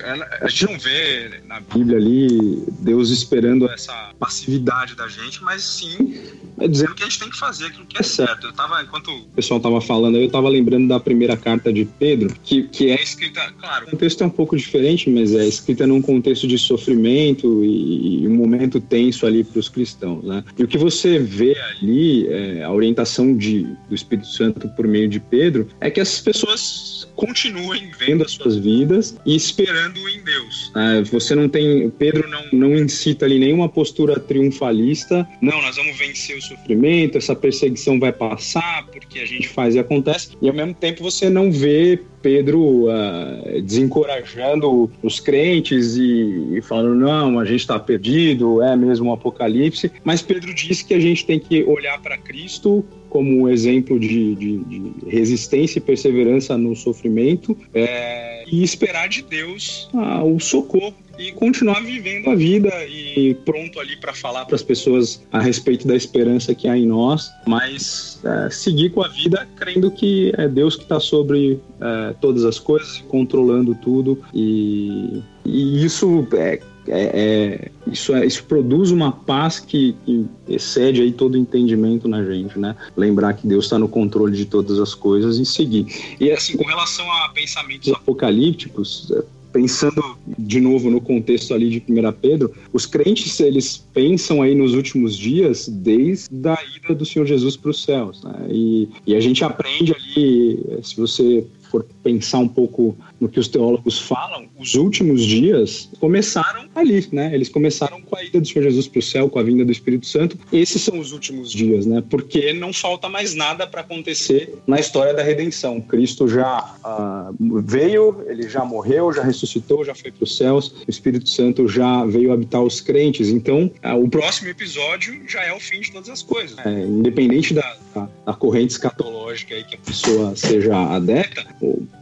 [0.42, 6.16] a gente não vê na Bíblia ali Deus esperando essa passividade da gente, mas sim
[6.60, 8.48] é dizendo que a gente tem que fazer aquilo que é certo.
[8.48, 12.34] Eu tava, enquanto o pessoal tava falando, eu tava lembrando da primeira carta de Pedro,
[12.44, 16.02] que, que é escrita, claro, o contexto é um pouco diferente, mas é escrita num
[16.02, 20.44] contexto de sofrimento e, e um momento tenso ali para os cristãos, né?
[20.58, 25.08] E o que você vê ali, é, a orientação de, do Espírito Santo por meio
[25.08, 30.72] de Pedro, é que essas pessoas continuem vendo as suas vidas e esperando em Deus.
[30.76, 31.04] Né?
[31.12, 35.28] Você não tem, Pedro não, não incita ali nenhuma postura triunfalista.
[35.42, 39.80] Não, nós vamos vencer o sofrimento, essa perseguição vai passar porque a gente faz e
[39.80, 40.32] acontece.
[40.42, 46.96] E ao mesmo tempo você não vê Pedro uh, desencorajando os crentes e, e, falando
[46.96, 49.92] não, a gente está perdido, é mesmo um apocalipse.
[50.04, 54.36] Mas Pedro diz que a gente tem que olhar para Cristo como um exemplo de,
[54.36, 60.94] de, de, resistência e perseverança no sofrimento é, e esperar de Deus ah, o socorro
[61.18, 65.88] e continuar vivendo a vida e pronto ali para falar para as pessoas a respeito
[65.88, 70.48] da esperança que há em nós, mas é, seguir com a vida crendo que é
[70.48, 77.12] Deus que está sobre é, todas as coisas, controlando tudo e, e isso é é,
[77.14, 82.58] é, isso, é, isso produz uma paz que, que, excede aí todo entendimento na gente,
[82.58, 82.76] né?
[82.96, 85.86] Lembrar que Deus está no controle de todas as coisas e seguir.
[86.20, 91.84] E assim, com relação a pensamentos apocalípticos, é, pensando de novo no contexto ali de
[91.88, 97.26] 1 Pedro, os crentes eles pensam aí nos últimos dias desde a ida do Senhor
[97.26, 98.48] Jesus para os céus, né?
[98.50, 103.48] e, e a gente aprende ali, se você for pensar um pouco no que os
[103.48, 107.34] teólogos falam, os últimos dias começaram ali, né?
[107.34, 109.72] Eles começaram com a ida do Senhor Jesus para o céu, com a vinda do
[109.72, 110.38] Espírito Santo.
[110.52, 112.04] Esses são os últimos dias, né?
[112.10, 115.82] Porque não falta mais nada para acontecer na história da redenção.
[115.82, 120.76] Cristo já uh, veio, ele já morreu, já ressuscitou, já foi para os céus.
[120.88, 123.30] O Espírito Santo já veio habitar os crentes.
[123.30, 126.58] Então, uh, o próximo episódio já é o fim de todas as coisas.
[126.60, 131.46] É, independente da, da, da corrente escatológica aí que a pessoa seja adepta,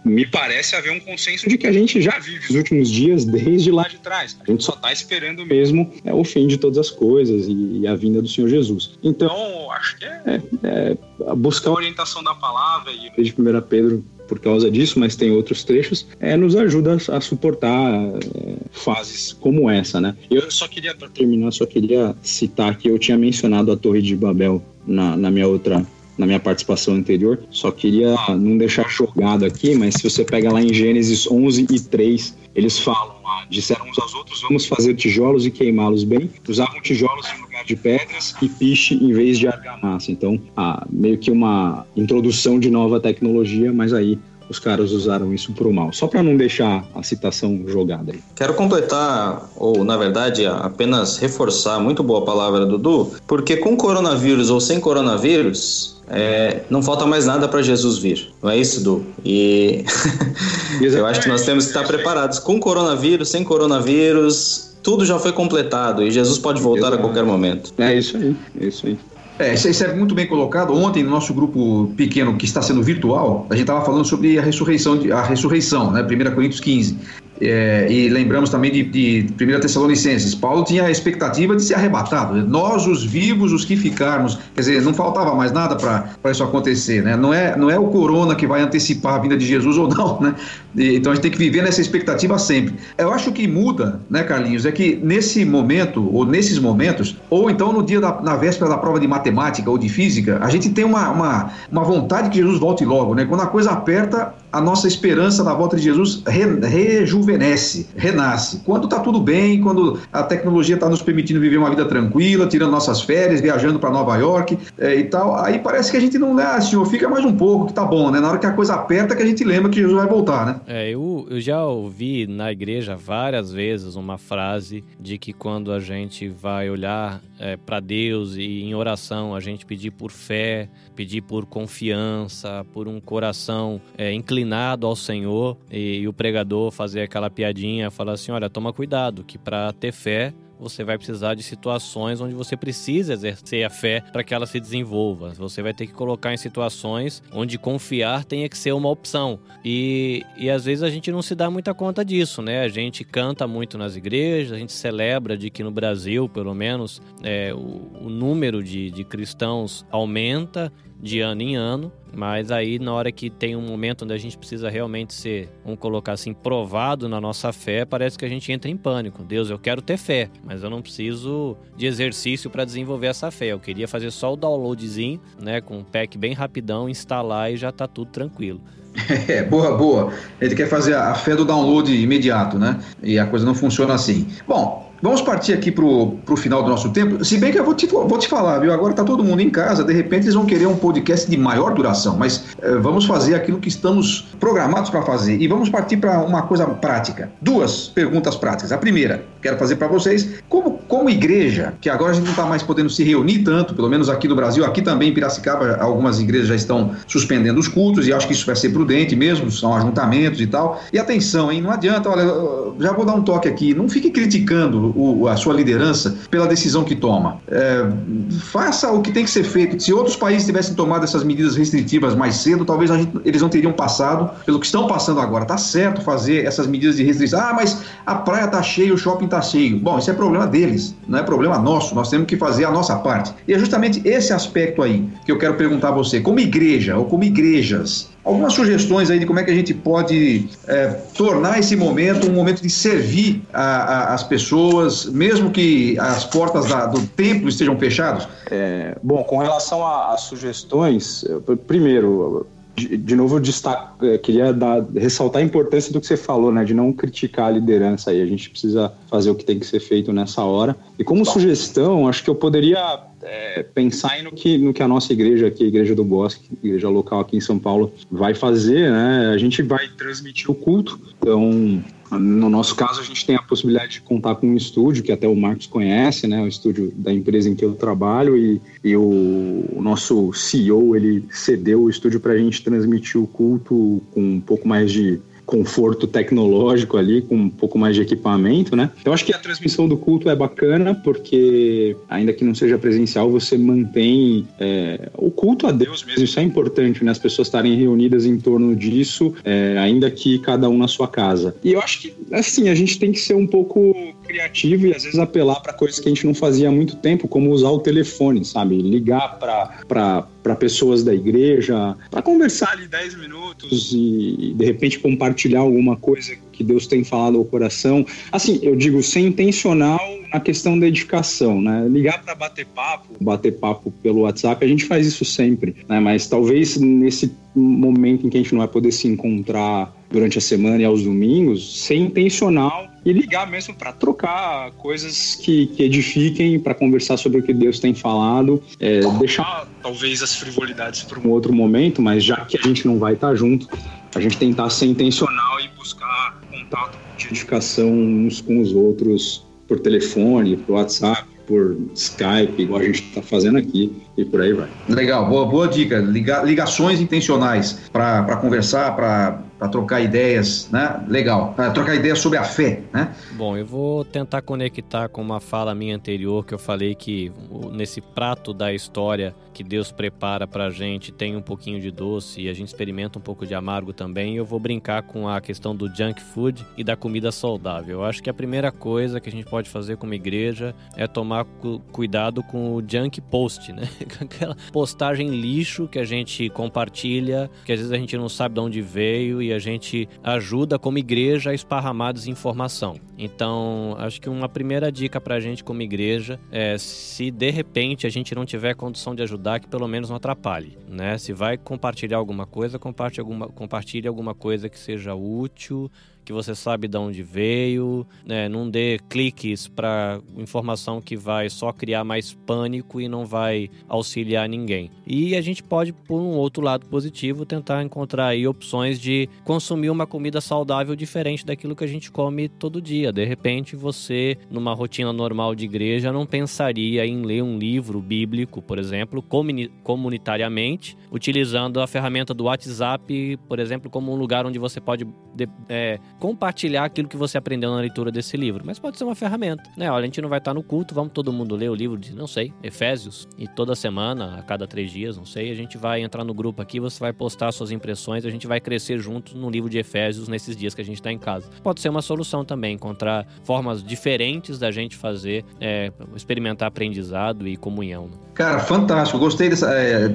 [0.04, 3.72] me parece haver um consenso de que a gente já vive os últimos dias desde
[3.72, 4.38] lá de trás.
[4.46, 7.88] A gente só está esperando mesmo é, o fim de todas as coisas e, e,
[7.88, 8.92] a vinda do Senhor Jesus.
[9.04, 10.98] Então, acho que é, é
[11.36, 15.64] buscar a orientação da palavra e de 1 Pedro por causa disso, mas tem outros
[15.64, 20.16] trechos, é, nos ajuda a suportar é, fases como essa, né?
[20.30, 24.16] Eu só queria, para terminar, só queria citar que eu tinha mencionado a Torre de
[24.16, 25.86] Babel na, na minha outra
[26.18, 27.40] na minha participação anterior.
[27.50, 31.80] Só queria não deixar jogado aqui, mas se você pega lá em Gênesis 11 e
[31.80, 36.30] 3, eles falam lá, disseram uns aos outros, vamos fazer tijolos e queimá-los bem.
[36.48, 40.12] Usavam tijolos em lugar de pedras e piche em vez de argamassa.
[40.12, 44.18] Então, ah, meio que uma introdução de nova tecnologia, mas aí
[44.50, 45.92] os caras usaram isso para o mal.
[45.92, 48.20] Só para não deixar a citação jogada aí.
[48.36, 54.60] Quero completar, ou na verdade apenas reforçar, muito boa palavra, Dudu, porque com coronavírus ou
[54.60, 58.30] sem coronavírus, é, não falta mais nada para Jesus vir.
[58.42, 59.06] Não é isso, Du?
[59.24, 59.84] E
[60.82, 64.76] eu acho que nós temos que estar preparados com coronavírus, sem coronavírus.
[64.84, 66.96] tudo já foi completado e Jesus pode voltar Exato.
[66.96, 67.74] a qualquer momento.
[67.78, 68.98] É isso aí, é isso aí.
[69.38, 70.74] É, isso é muito bem colocado.
[70.74, 74.42] Ontem, no nosso grupo pequeno que está sendo virtual, a gente estava falando sobre a
[74.42, 76.02] ressurreição, a ressurreição, né?
[76.02, 76.98] 1 Coríntios 15.
[77.42, 80.34] É, e lembramos também de, de 1 Tessalonicenses.
[80.34, 82.36] Paulo tinha a expectativa de ser arrebatado.
[82.48, 84.40] Nós, os vivos, os que ficarmos.
[84.54, 87.04] Quer dizer, não faltava mais nada para isso acontecer.
[87.04, 87.16] Né?
[87.16, 90.22] Não, é, não é o corona que vai antecipar a vinda de Jesus ou não.
[90.22, 90.36] Né?
[90.76, 92.76] E, então a gente tem que viver nessa expectativa sempre.
[92.98, 97.74] Eu acho que muda, né, Carlinhos, é que nesse momento, ou nesses momentos, ou então
[97.74, 100.84] no dia da na véspera da prova de matemática ou de física, a gente tem
[100.84, 103.14] uma, uma, uma vontade que Jesus volte logo.
[103.14, 103.26] Né?
[103.26, 108.62] Quando a coisa aperta, a nossa esperança na volta de Jesus re, rejuvenesce, renasce.
[108.64, 112.72] Quando está tudo bem, quando a tecnologia está nos permitindo viver uma vida tranquila, tirando
[112.72, 116.34] nossas férias, viajando para Nova York é, e tal, aí parece que a gente não,
[116.34, 118.22] né, ah, senhor, fica mais um pouco, que tá bom, né?
[118.22, 120.62] Na hora que a coisa aperta, que a gente lembra que Jesus vai voltar, né?
[120.68, 125.82] É, eu, eu já ouvi na igreja várias vezes uma frase de que quando a
[125.82, 131.22] gente vai olhar é, para Deus e em oração a gente pedir por fé, pedir
[131.22, 134.45] por confiança, por um coração é, inclinado
[134.88, 139.38] ao Senhor e, e, o pregador fazer aquela piadinha, falar assim, olha, toma cuidado, que
[139.38, 144.24] para ter fé você vai precisar de situações onde você precisa exercer a fé para
[144.24, 145.30] que ela se desenvolva.
[145.38, 149.40] Você vai ter que colocar em situações onde confiar tenha que ser uma opção.
[149.64, 152.62] E, e às vezes a gente não se dá muita conta disso, né?
[152.62, 157.02] A gente canta muito nas igrejas, a gente celebra de que no Brasil, pelo menos,
[157.24, 162.94] é, o, o número de, de cristãos aumenta de ano em ano, mas aí na
[162.94, 167.10] hora que tem um momento onde a gente precisa realmente ser, vamos colocar assim, provado
[167.10, 169.24] na nossa fé, parece que a gente entra em pânico.
[169.24, 173.48] Deus, eu quero ter fé, mas eu não preciso de exercício para desenvolver essa fé.
[173.48, 177.72] Eu queria fazer só o downloadzinho, né, com um pack bem rapidão, instalar e já
[177.72, 178.62] tá tudo tranquilo.
[179.28, 180.12] É, boa, boa.
[180.40, 182.80] Ele quer fazer a fé do download imediato, né?
[183.02, 184.28] E a coisa não funciona assim.
[184.48, 187.24] Bom, Vamos partir aqui para o final do nosso tempo.
[187.24, 188.74] Se bem que eu vou te, vou te falar, viu?
[188.74, 191.74] Agora está todo mundo em casa, de repente eles vão querer um podcast de maior
[191.74, 195.40] duração, mas eh, vamos fazer aquilo que estamos programados para fazer.
[195.40, 197.32] E vamos partir para uma coisa prática.
[197.42, 198.72] Duas perguntas práticas.
[198.72, 202.46] A primeira, quero fazer para vocês, como, como igreja, que agora a gente não está
[202.46, 206.20] mais podendo se reunir tanto, pelo menos aqui no Brasil, aqui também em Piracicaba, algumas
[206.20, 209.76] igrejas já estão suspendendo os cultos, e acho que isso vai ser prudente mesmo, são
[209.76, 210.80] ajuntamentos e tal.
[210.94, 211.62] E atenção, hein?
[211.62, 212.24] Não adianta, olha,
[212.80, 216.84] já vou dar um toque aqui, não fique criticando o, a sua liderança pela decisão
[216.84, 217.40] que toma.
[217.48, 217.86] É,
[218.40, 219.82] faça o que tem que ser feito.
[219.82, 223.74] Se outros países tivessem tomado essas medidas restritivas mais cedo, talvez gente, eles não teriam
[223.74, 225.46] passado pelo que estão passando agora.
[225.46, 227.40] Tá certo fazer essas medidas de restrição.
[227.40, 229.80] Ah, mas a praia tá cheia, o shopping tá cheio.
[229.80, 231.96] Bom, isso é problema deles, não é problema nosso.
[231.96, 233.34] Nós temos que fazer a nossa parte.
[233.48, 236.20] E é justamente esse aspecto aí que eu quero perguntar a você.
[236.20, 240.50] Como igreja ou como igrejas, algumas sugestões aí de como é que a gente pode
[240.68, 246.26] é, tornar esse momento um momento de servir a, a, as pessoas, mesmo que as
[246.26, 248.28] portas da, do templo estejam fechadas?
[248.50, 251.24] É, bom, com relação às sugestões,
[251.68, 256.18] primeiro, de, de, novo, eu destaco, é, queria dar, ressaltar a importância do que você
[256.18, 258.22] falou, né, de não criticar a liderança aí.
[258.22, 260.76] A gente precisa fazer o que tem que ser feito nessa hora.
[261.00, 265.12] E como sugestão, acho que eu poderia é, pensar no que, no que a nossa
[265.12, 269.32] igreja aqui, a Igreja do Bosque, igreja local aqui em São Paulo, vai fazer, né?
[269.34, 271.00] A gente vai transmitir o culto.
[271.20, 275.12] Então, no nosso caso, a gente tem a possibilidade de contar com um estúdio, que
[275.12, 276.42] até o Marcos conhece, né?
[276.42, 281.26] O estúdio da empresa em que eu trabalho, e, e o, o nosso CEO, ele
[281.32, 286.08] cedeu o estúdio para a gente transmitir o culto com um pouco mais de conforto
[286.08, 288.92] tecnológico ali, com um pouco mais de equipamento, né?
[289.04, 293.30] Eu acho que a transmissão do culto é bacana, porque ainda que não seja presencial,
[293.30, 296.24] você mantém é, o culto a Deus mesmo.
[296.24, 297.12] Isso é importante, né?
[297.12, 301.56] As pessoas estarem reunidas em torno disso, é, ainda que cada um na sua casa.
[301.64, 305.04] E eu acho que, assim, a gente tem que ser um pouco criativo e às
[305.04, 307.80] vezes apelar para coisas que a gente não fazia há muito tempo, como usar o
[307.80, 308.82] telefone, sabe?
[308.82, 315.96] Ligar para pessoas da igreja, para conversar ali 10 minutos e de repente compartilhar alguma
[315.96, 318.06] coisa que Deus tem falado ao coração.
[318.34, 320.02] Assim, eu digo sem intencional
[320.36, 321.88] na questão da edificação, né?
[321.90, 325.98] Ligar para bater papo, bater papo pelo WhatsApp, a gente faz isso sempre, né?
[326.00, 330.42] Mas talvez nesse momento em que a gente não vai poder se encontrar durante a
[330.42, 336.60] semana e aos domingos, ser intencional e ligar mesmo para trocar coisas que, que edifiquem,
[336.60, 341.30] para conversar sobre o que Deus tem falado, é, deixar talvez as frivolidades para um
[341.30, 343.70] outro momento, mas já que a gente não vai estar tá junto,
[344.14, 349.80] a gente tentar ser intencional e buscar contato de edificação uns com os outros por
[349.80, 354.68] telefone, por WhatsApp, por Skype, igual a gente está fazendo aqui, e por aí vai.
[354.90, 356.00] Legal, boa, boa dica.
[356.00, 361.04] Liga, ligações intencionais para conversar, para para trocar ideias, né?
[361.08, 363.14] Legal, para trocar ideias sobre a fé, né?
[363.34, 367.32] Bom, eu vou tentar conectar com uma fala minha anterior que eu falei que
[367.72, 372.42] nesse prato da história que Deus prepara para a gente tem um pouquinho de doce
[372.42, 374.36] e a gente experimenta um pouco de amargo também.
[374.36, 378.00] Eu vou brincar com a questão do junk food e da comida saudável.
[378.00, 381.46] Eu acho que a primeira coisa que a gente pode fazer como igreja é tomar
[381.46, 383.88] cu cuidado com o junk post, né?
[384.20, 388.60] Aquela postagem lixo que a gente compartilha, que às vezes a gente não sabe de
[388.60, 393.00] onde veio e a gente ajuda como igreja a esparramar desinformação.
[393.18, 398.06] Então, acho que uma primeira dica para a gente como igreja é se de repente
[398.06, 401.18] a gente não tiver condição de ajudar, que pelo menos não atrapalhe, né?
[401.18, 405.90] Se vai compartilhar alguma coisa, compartilhe alguma, compartilhe alguma coisa que seja útil,
[406.26, 408.50] que você sabe de onde veio, né?
[408.50, 414.50] não dê cliques para informação que vai só criar mais pânico e não vai auxiliar
[414.50, 414.90] ninguém.
[415.06, 419.90] E a gente pode, por um outro lado positivo, tentar encontrar aí opções de consumir
[419.90, 423.12] uma comida saudável diferente daquilo que a gente come todo dia.
[423.12, 428.62] De repente, você, numa rotina normal de igreja, não pensaria em ler um livro bíblico,
[428.62, 429.24] por exemplo,
[429.84, 435.06] comunitariamente, utilizando a ferramenta do WhatsApp, por exemplo, como um lugar onde você pode
[435.70, 438.64] é, compartilhar aquilo que você aprendeu na leitura desse livro.
[438.66, 439.90] Mas pode ser uma ferramenta, né?
[439.92, 442.14] Olha, a gente não vai estar no culto, vamos todo mundo ler o livro de,
[442.14, 443.28] não sei, Efésios.
[443.38, 446.62] E toda semana, a cada três dias, não sei, a gente vai entrar no grupo
[446.62, 450.28] aqui, você vai postar suas impressões, a gente vai crescer juntos no livro de Efésios
[450.28, 451.50] nesses dias que a gente está em casa.
[451.64, 457.56] Pode ser uma solução também, encontrar formas diferentes da gente fazer, é, experimentar aprendizado e
[457.58, 458.08] comunhão.
[458.08, 458.18] Né?
[458.34, 459.18] Cara, fantástico.
[459.18, 460.10] Gostei dessa, é,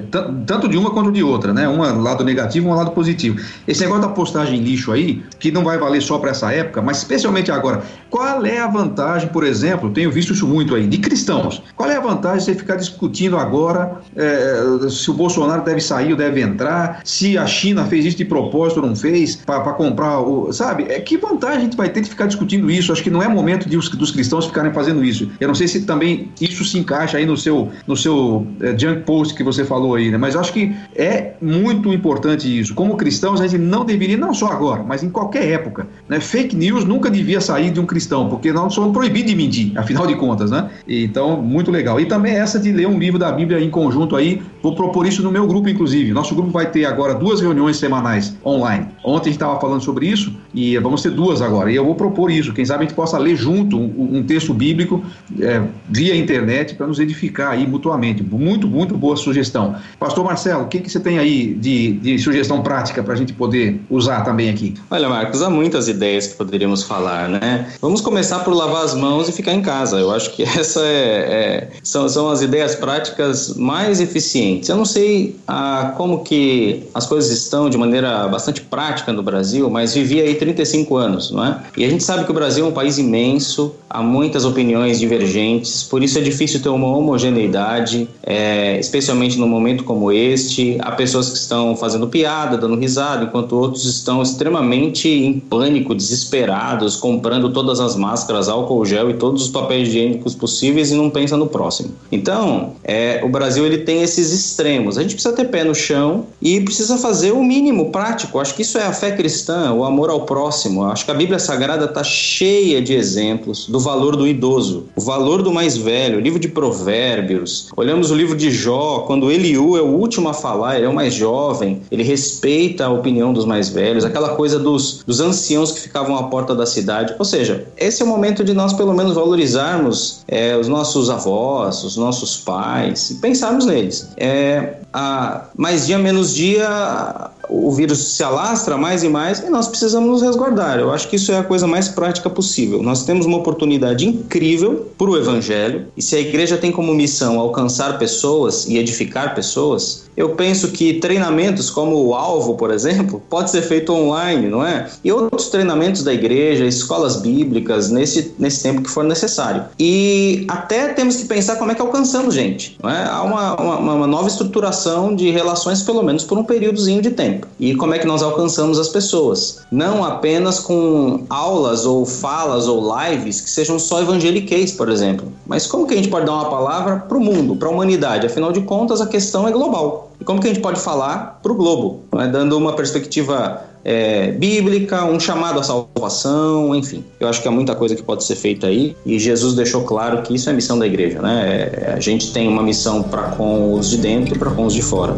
[0.45, 1.67] tanto de uma quanto de outra, né?
[1.67, 3.39] Uma lado negativo, um lado positivo.
[3.67, 6.97] Esse negócio da postagem lixo aí, que não vai valer só para essa época, mas
[6.97, 7.81] especialmente agora.
[8.09, 11.61] Qual é a vantagem, por exemplo, tenho visto isso muito aí, de cristãos.
[11.75, 16.11] Qual é a vantagem de você ficar discutindo agora é, se o Bolsonaro deve sair
[16.11, 20.19] ou deve entrar, se a China fez isso de propósito ou não fez, para comprar
[20.19, 20.51] o.
[20.53, 20.85] Sabe?
[20.89, 22.91] É, que vantagem a gente vai ter de ficar discutindo isso?
[22.91, 25.29] Acho que não é momento de os, dos cristãos ficarem fazendo isso.
[25.39, 29.03] Eu não sei se também isso se encaixa aí no seu, no seu é, junk
[29.03, 30.17] post que você falou aí, né?
[30.17, 32.73] Mas acho que é muito importante isso.
[32.73, 36.19] Como cristãos, a gente não deveria, não só agora, mas em qualquer época, né?
[36.19, 40.07] Fake news nunca devia sair de um cristão, porque nós somos proibidos de mentir, afinal
[40.07, 40.69] de contas, né?
[40.87, 41.99] Então, muito legal.
[41.99, 45.21] E também essa de ler um livro da Bíblia em conjunto aí, vou propor isso
[45.23, 46.11] no meu grupo, inclusive.
[46.11, 48.87] Nosso grupo vai ter agora duas reuniões semanais online.
[49.03, 51.71] Ontem a gente estava falando sobre isso e vamos ter duas agora.
[51.71, 52.53] E eu vou propor isso.
[52.53, 55.03] Quem sabe a gente possa ler junto um, um texto bíblico
[55.39, 58.23] é, via internet para nos edificar aí mutuamente.
[58.23, 59.75] Muito, muito boa sugestão.
[59.99, 63.33] Pastor Marcelo, o que, que você tem aí de, de sugestão prática para a gente
[63.33, 64.73] poder usar também aqui?
[64.89, 67.71] Olha, Marcos, há muitas ideias que poderíamos falar, né?
[67.79, 69.97] Vamos começar por lavar as mãos e ficar em casa.
[69.97, 74.67] Eu acho que essa é, é são, são as ideias práticas mais eficientes.
[74.67, 79.69] Eu não sei ah, como que as coisas estão de maneira bastante prática no Brasil,
[79.69, 81.57] mas vivi aí 35 anos, não é?
[81.77, 85.83] E a gente sabe que o Brasil é um país imenso, há muitas opiniões divergentes,
[85.83, 90.77] por isso é difícil ter uma homogeneidade, é, especialmente num momento como este.
[90.81, 96.95] Há pessoas que estão fazendo piada, dando risada, enquanto outros estão extremamente em pânico, desesperados,
[96.95, 101.37] comprando todas as máscaras, álcool gel e todos os papéis higiênicos possíveis e não pensa
[101.37, 101.91] no próximo.
[102.11, 104.97] Então, é, o Brasil ele tem esses extremos.
[104.97, 108.39] A gente precisa ter pé no chão e precisa fazer o mínimo prático.
[108.39, 110.83] Acho que isso é a fé cristã, o amor ao próximo.
[110.85, 115.43] Acho que a Bíblia Sagrada está cheia de exemplos do valor do idoso, o valor
[115.43, 117.69] do mais velho, o livro de Provérbios.
[117.77, 120.93] Olhamos o livro de Jó, quando Eliú é o último a falar, ele é o
[120.93, 125.79] mais jovem, ele respeita a opinião dos mais velhos, aquela coisa dos, dos anciãos que
[125.79, 127.15] ficavam à porta da cidade.
[127.17, 131.83] Ou seja, esse é o momento de nós, pelo menos, valorizarmos é, os nossos avós,
[131.83, 134.09] os nossos pais e pensarmos neles.
[134.17, 139.67] É, a, mais dia menos dia o vírus se alastra mais e mais e nós
[139.67, 140.79] precisamos nos resguardar.
[140.79, 142.81] Eu acho que isso é a coisa mais prática possível.
[142.81, 147.39] Nós temos uma oportunidade incrível para o Evangelho e se a igreja tem como missão
[147.39, 153.49] alcançar pessoas e edificar pessoas, eu penso que treinamentos como o Alvo, por exemplo, pode
[153.49, 154.89] ser feito online, não é?
[155.03, 159.65] E outros treinamentos da igreja, escolas bíblicas, nesse, nesse tempo que for necessário.
[159.79, 162.77] E até temos que pensar como é que alcançamos gente.
[162.81, 163.05] Não é?
[163.05, 167.40] Há uma, uma, uma nova estruturação de relações, pelo menos por um períodozinho de tempo.
[167.59, 169.61] E como é que nós alcançamos as pessoas?
[169.71, 175.31] Não apenas com aulas ou falas ou lives que sejam só evangeliqueis, por exemplo.
[175.45, 178.25] Mas como que a gente pode dar uma palavra para o mundo, para a humanidade?
[178.25, 180.11] Afinal de contas, a questão é global.
[180.19, 182.27] E como que a gente pode falar para o globo, né?
[182.27, 187.03] dando uma perspectiva é, bíblica, um chamado à salvação, enfim.
[187.19, 190.21] Eu acho que há muita coisa que pode ser feita aí e Jesus deixou claro
[190.21, 191.69] que isso é a missão da igreja, né?
[191.73, 194.73] É, a gente tem uma missão para com os de dentro e para com os
[194.73, 195.15] de fora.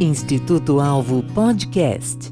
[0.00, 2.30] Instituto Alvo Podcast.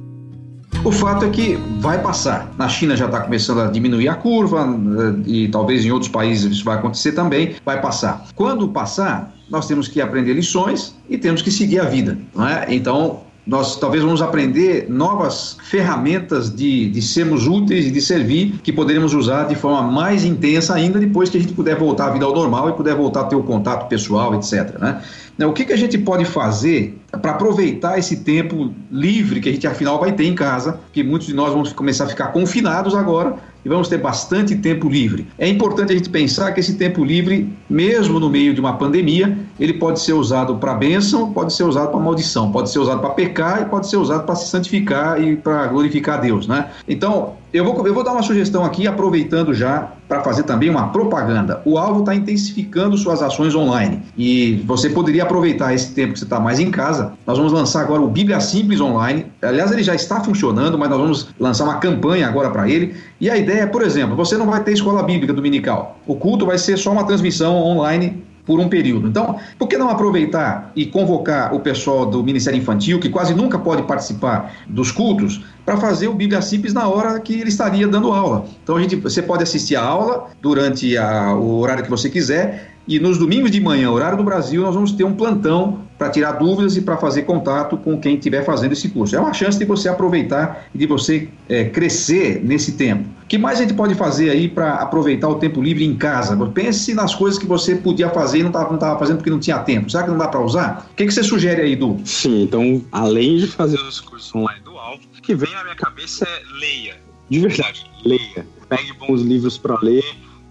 [0.85, 2.53] O fato é que vai passar.
[2.59, 6.53] Na China já está começando a diminuir a curva eh, e talvez em outros países
[6.53, 7.55] isso vai acontecer também.
[7.65, 8.27] Vai passar.
[8.35, 12.19] Quando passar, nós temos que aprender lições e temos que seguir a vida.
[12.35, 12.67] Não é?
[12.69, 18.73] Então, nós talvez vamos aprender novas ferramentas de, de sermos úteis e de servir que
[18.73, 22.25] poderemos usar de forma mais intensa ainda depois que a gente puder voltar à vida
[22.25, 24.79] ao normal e puder voltar a ter o contato pessoal, etc.
[24.79, 25.47] Né?
[25.47, 29.67] O que, que a gente pode fazer para aproveitar esse tempo livre que a gente
[29.67, 33.37] afinal vai ter em casa, que muitos de nós vamos começar a ficar confinados agora
[33.65, 35.27] e vamos ter bastante tempo livre.
[35.39, 39.39] É importante a gente pensar que esse tempo livre, mesmo no meio de uma pandemia,
[39.59, 43.11] ele pode ser usado para bênção, pode ser usado para maldição, pode ser usado para
[43.11, 46.71] pecar e pode ser usado para se santificar e para glorificar a Deus, né?
[46.87, 50.89] Então, eu vou, eu vou dar uma sugestão aqui, aproveitando já para fazer também uma
[50.89, 51.63] propaganda.
[51.65, 56.25] O alvo está intensificando suas ações online e você poderia aproveitar esse tempo que você
[56.25, 57.13] está mais em casa.
[57.25, 59.27] Nós vamos lançar agora o Bíblia Simples online.
[59.41, 62.97] Aliás, ele já está funcionando, mas nós vamos lançar uma campanha agora para ele.
[63.21, 65.97] E a ideia é, por exemplo, você não vai ter escola bíblica dominical.
[66.09, 69.09] O culto vai ser só uma transmissão online por um período.
[69.09, 73.59] Então, por que não aproveitar e convocar o pessoal do Ministério Infantil, que quase nunca
[73.59, 78.13] pode participar dos cultos, para fazer o Bíblia Simples na hora que ele estaria dando
[78.13, 78.45] aula?
[78.63, 82.75] Então, a gente, você pode assistir a aula durante a, o horário que você quiser
[82.87, 86.33] e nos domingos de manhã, horário do Brasil, nós vamos ter um plantão para tirar
[86.33, 89.15] dúvidas e para fazer contato com quem estiver fazendo esse curso.
[89.15, 93.09] É uma chance de você aproveitar e de você é, crescer nesse tempo.
[93.23, 96.37] O que mais a gente pode fazer aí para aproveitar o tempo livre em casa?
[96.49, 99.91] Pense nas coisas que você podia fazer e não estava fazendo porque não tinha tempo.
[99.91, 100.89] Será que não dá para usar?
[100.93, 102.01] O que, que você sugere aí, Du?
[102.05, 105.77] Sim, então, além de fazer os cursos online do Alvo, o que vem na minha
[105.77, 106.97] cabeça é leia.
[107.31, 108.47] De verdade, leia.
[108.69, 110.05] Pegue bons livros para ler.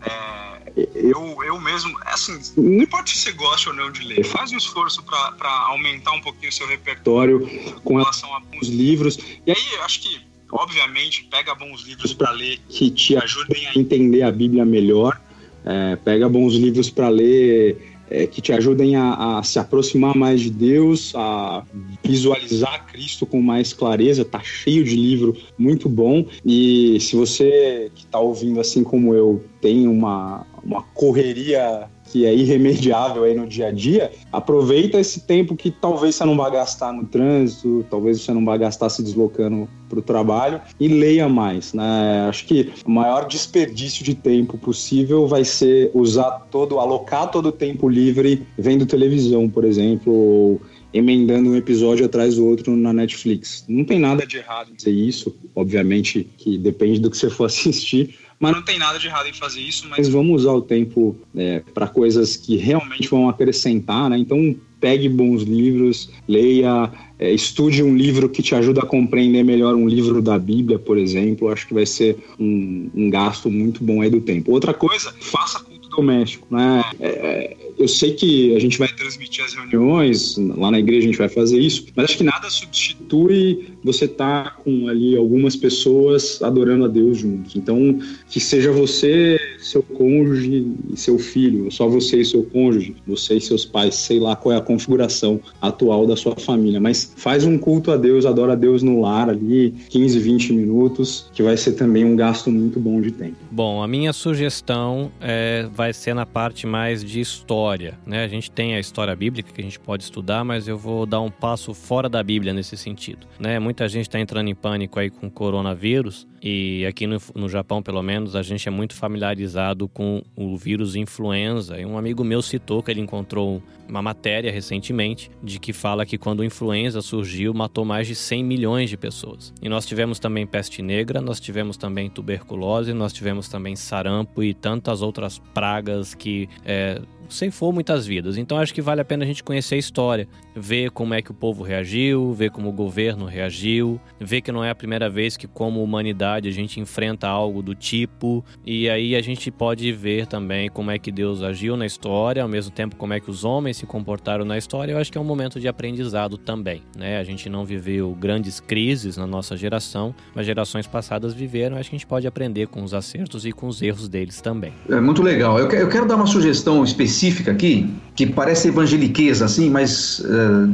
[0.05, 0.42] É
[0.75, 4.57] eu, eu mesmo, assim, não importa se você gosta ou não de ler, faz um
[4.57, 7.47] esforço para aumentar um pouquinho o seu repertório
[7.83, 9.17] com relação a bons livros.
[9.45, 10.19] E aí, acho que,
[10.51, 15.19] obviamente, pega bons livros para ler que te ajudem a entender a Bíblia melhor.
[15.65, 20.39] É, pega bons livros para ler é, que te ajudem a, a, se aproximar mais
[20.39, 21.63] de Deus, a
[22.03, 24.23] visualizar Cristo com mais clareza.
[24.23, 26.25] Tá cheio de livro muito bom.
[26.45, 32.35] E se você que está ouvindo, assim como eu, tem uma, uma correria que é
[32.35, 36.93] irremediável aí no dia a dia, aproveita esse tempo que talvez você não vá gastar
[36.93, 41.73] no trânsito, talvez você não vá gastar se deslocando para o trabalho e leia mais,
[41.73, 42.27] né?
[42.29, 47.51] Acho que o maior desperdício de tempo possível vai ser usar todo, alocar todo o
[47.51, 50.61] tempo livre vendo televisão, por exemplo, ou
[50.93, 53.65] emendando um episódio atrás do outro na Netflix.
[53.67, 57.45] Não tem nada de errado em dizer isso, obviamente que depende do que você for
[57.49, 61.15] assistir, mas não tem nada de errado em fazer isso, mas vamos usar o tempo
[61.33, 64.17] é, para coisas que realmente vão acrescentar, né?
[64.17, 69.75] Então pegue bons livros, leia, é, estude um livro que te ajuda a compreender melhor
[69.75, 71.47] um livro da Bíblia, por exemplo.
[71.47, 74.51] Acho que vai ser um, um gasto muito bom aí do tempo.
[74.51, 76.83] Outra coisa, faça culto doméstico, né?
[76.99, 81.11] É, é eu sei que a gente vai transmitir as reuniões, lá na igreja a
[81.11, 85.55] gente vai fazer isso, mas acho que nada substitui você estar tá com ali algumas
[85.55, 87.55] pessoas adorando a Deus juntos.
[87.55, 87.99] Então,
[88.29, 93.41] que seja você, seu cônjuge e seu filho, só você e seu cônjuge, você e
[93.41, 97.57] seus pais, sei lá qual é a configuração atual da sua família, mas faz um
[97.57, 101.73] culto a Deus, adora a Deus no lar ali, 15, 20 minutos, que vai ser
[101.73, 103.35] também um gasto muito bom de tempo.
[103.51, 108.25] Bom, a minha sugestão é, vai ser na parte mais de história história, né?
[108.25, 111.21] A gente tem a história bíblica que a gente pode estudar, mas eu vou dar
[111.21, 113.57] um passo fora da Bíblia nesse sentido, né?
[113.57, 118.03] Muita gente está entrando em pânico aí com coronavírus e aqui no, no Japão, pelo
[118.03, 121.79] menos, a gente é muito familiarizado com o vírus influenza.
[121.79, 126.17] E um amigo meu citou que ele encontrou uma matéria recentemente de que fala que
[126.17, 129.53] quando o influenza surgiu, matou mais de 100 milhões de pessoas.
[129.61, 134.53] E nós tivemos também peste negra, nós tivemos também tuberculose, nós tivemos também sarampo e
[134.53, 138.37] tantas outras pragas que é, ceifou muitas vidas.
[138.37, 141.31] Então acho que vale a pena a gente conhecer a história, ver como é que
[141.31, 145.37] o povo reagiu, ver como o governo reagiu, ver que não é a primeira vez
[145.37, 150.27] que como humanidade a gente enfrenta algo do tipo, e aí a gente pode ver
[150.27, 153.43] também como é que Deus agiu na história, ao mesmo tempo como é que os
[153.43, 154.91] homens se comportaram na história.
[154.91, 157.17] Eu acho que é um momento de aprendizado também, né?
[157.17, 161.95] A gente não viveu grandes crises na nossa geração, mas gerações passadas viveram, acho que
[161.95, 164.73] a gente pode aprender com os acertos e com os erros deles também.
[164.89, 165.57] É muito legal.
[165.57, 170.73] Eu quero dar uma sugestão específica específica aqui, que parece evangeliquez, assim, mas uh,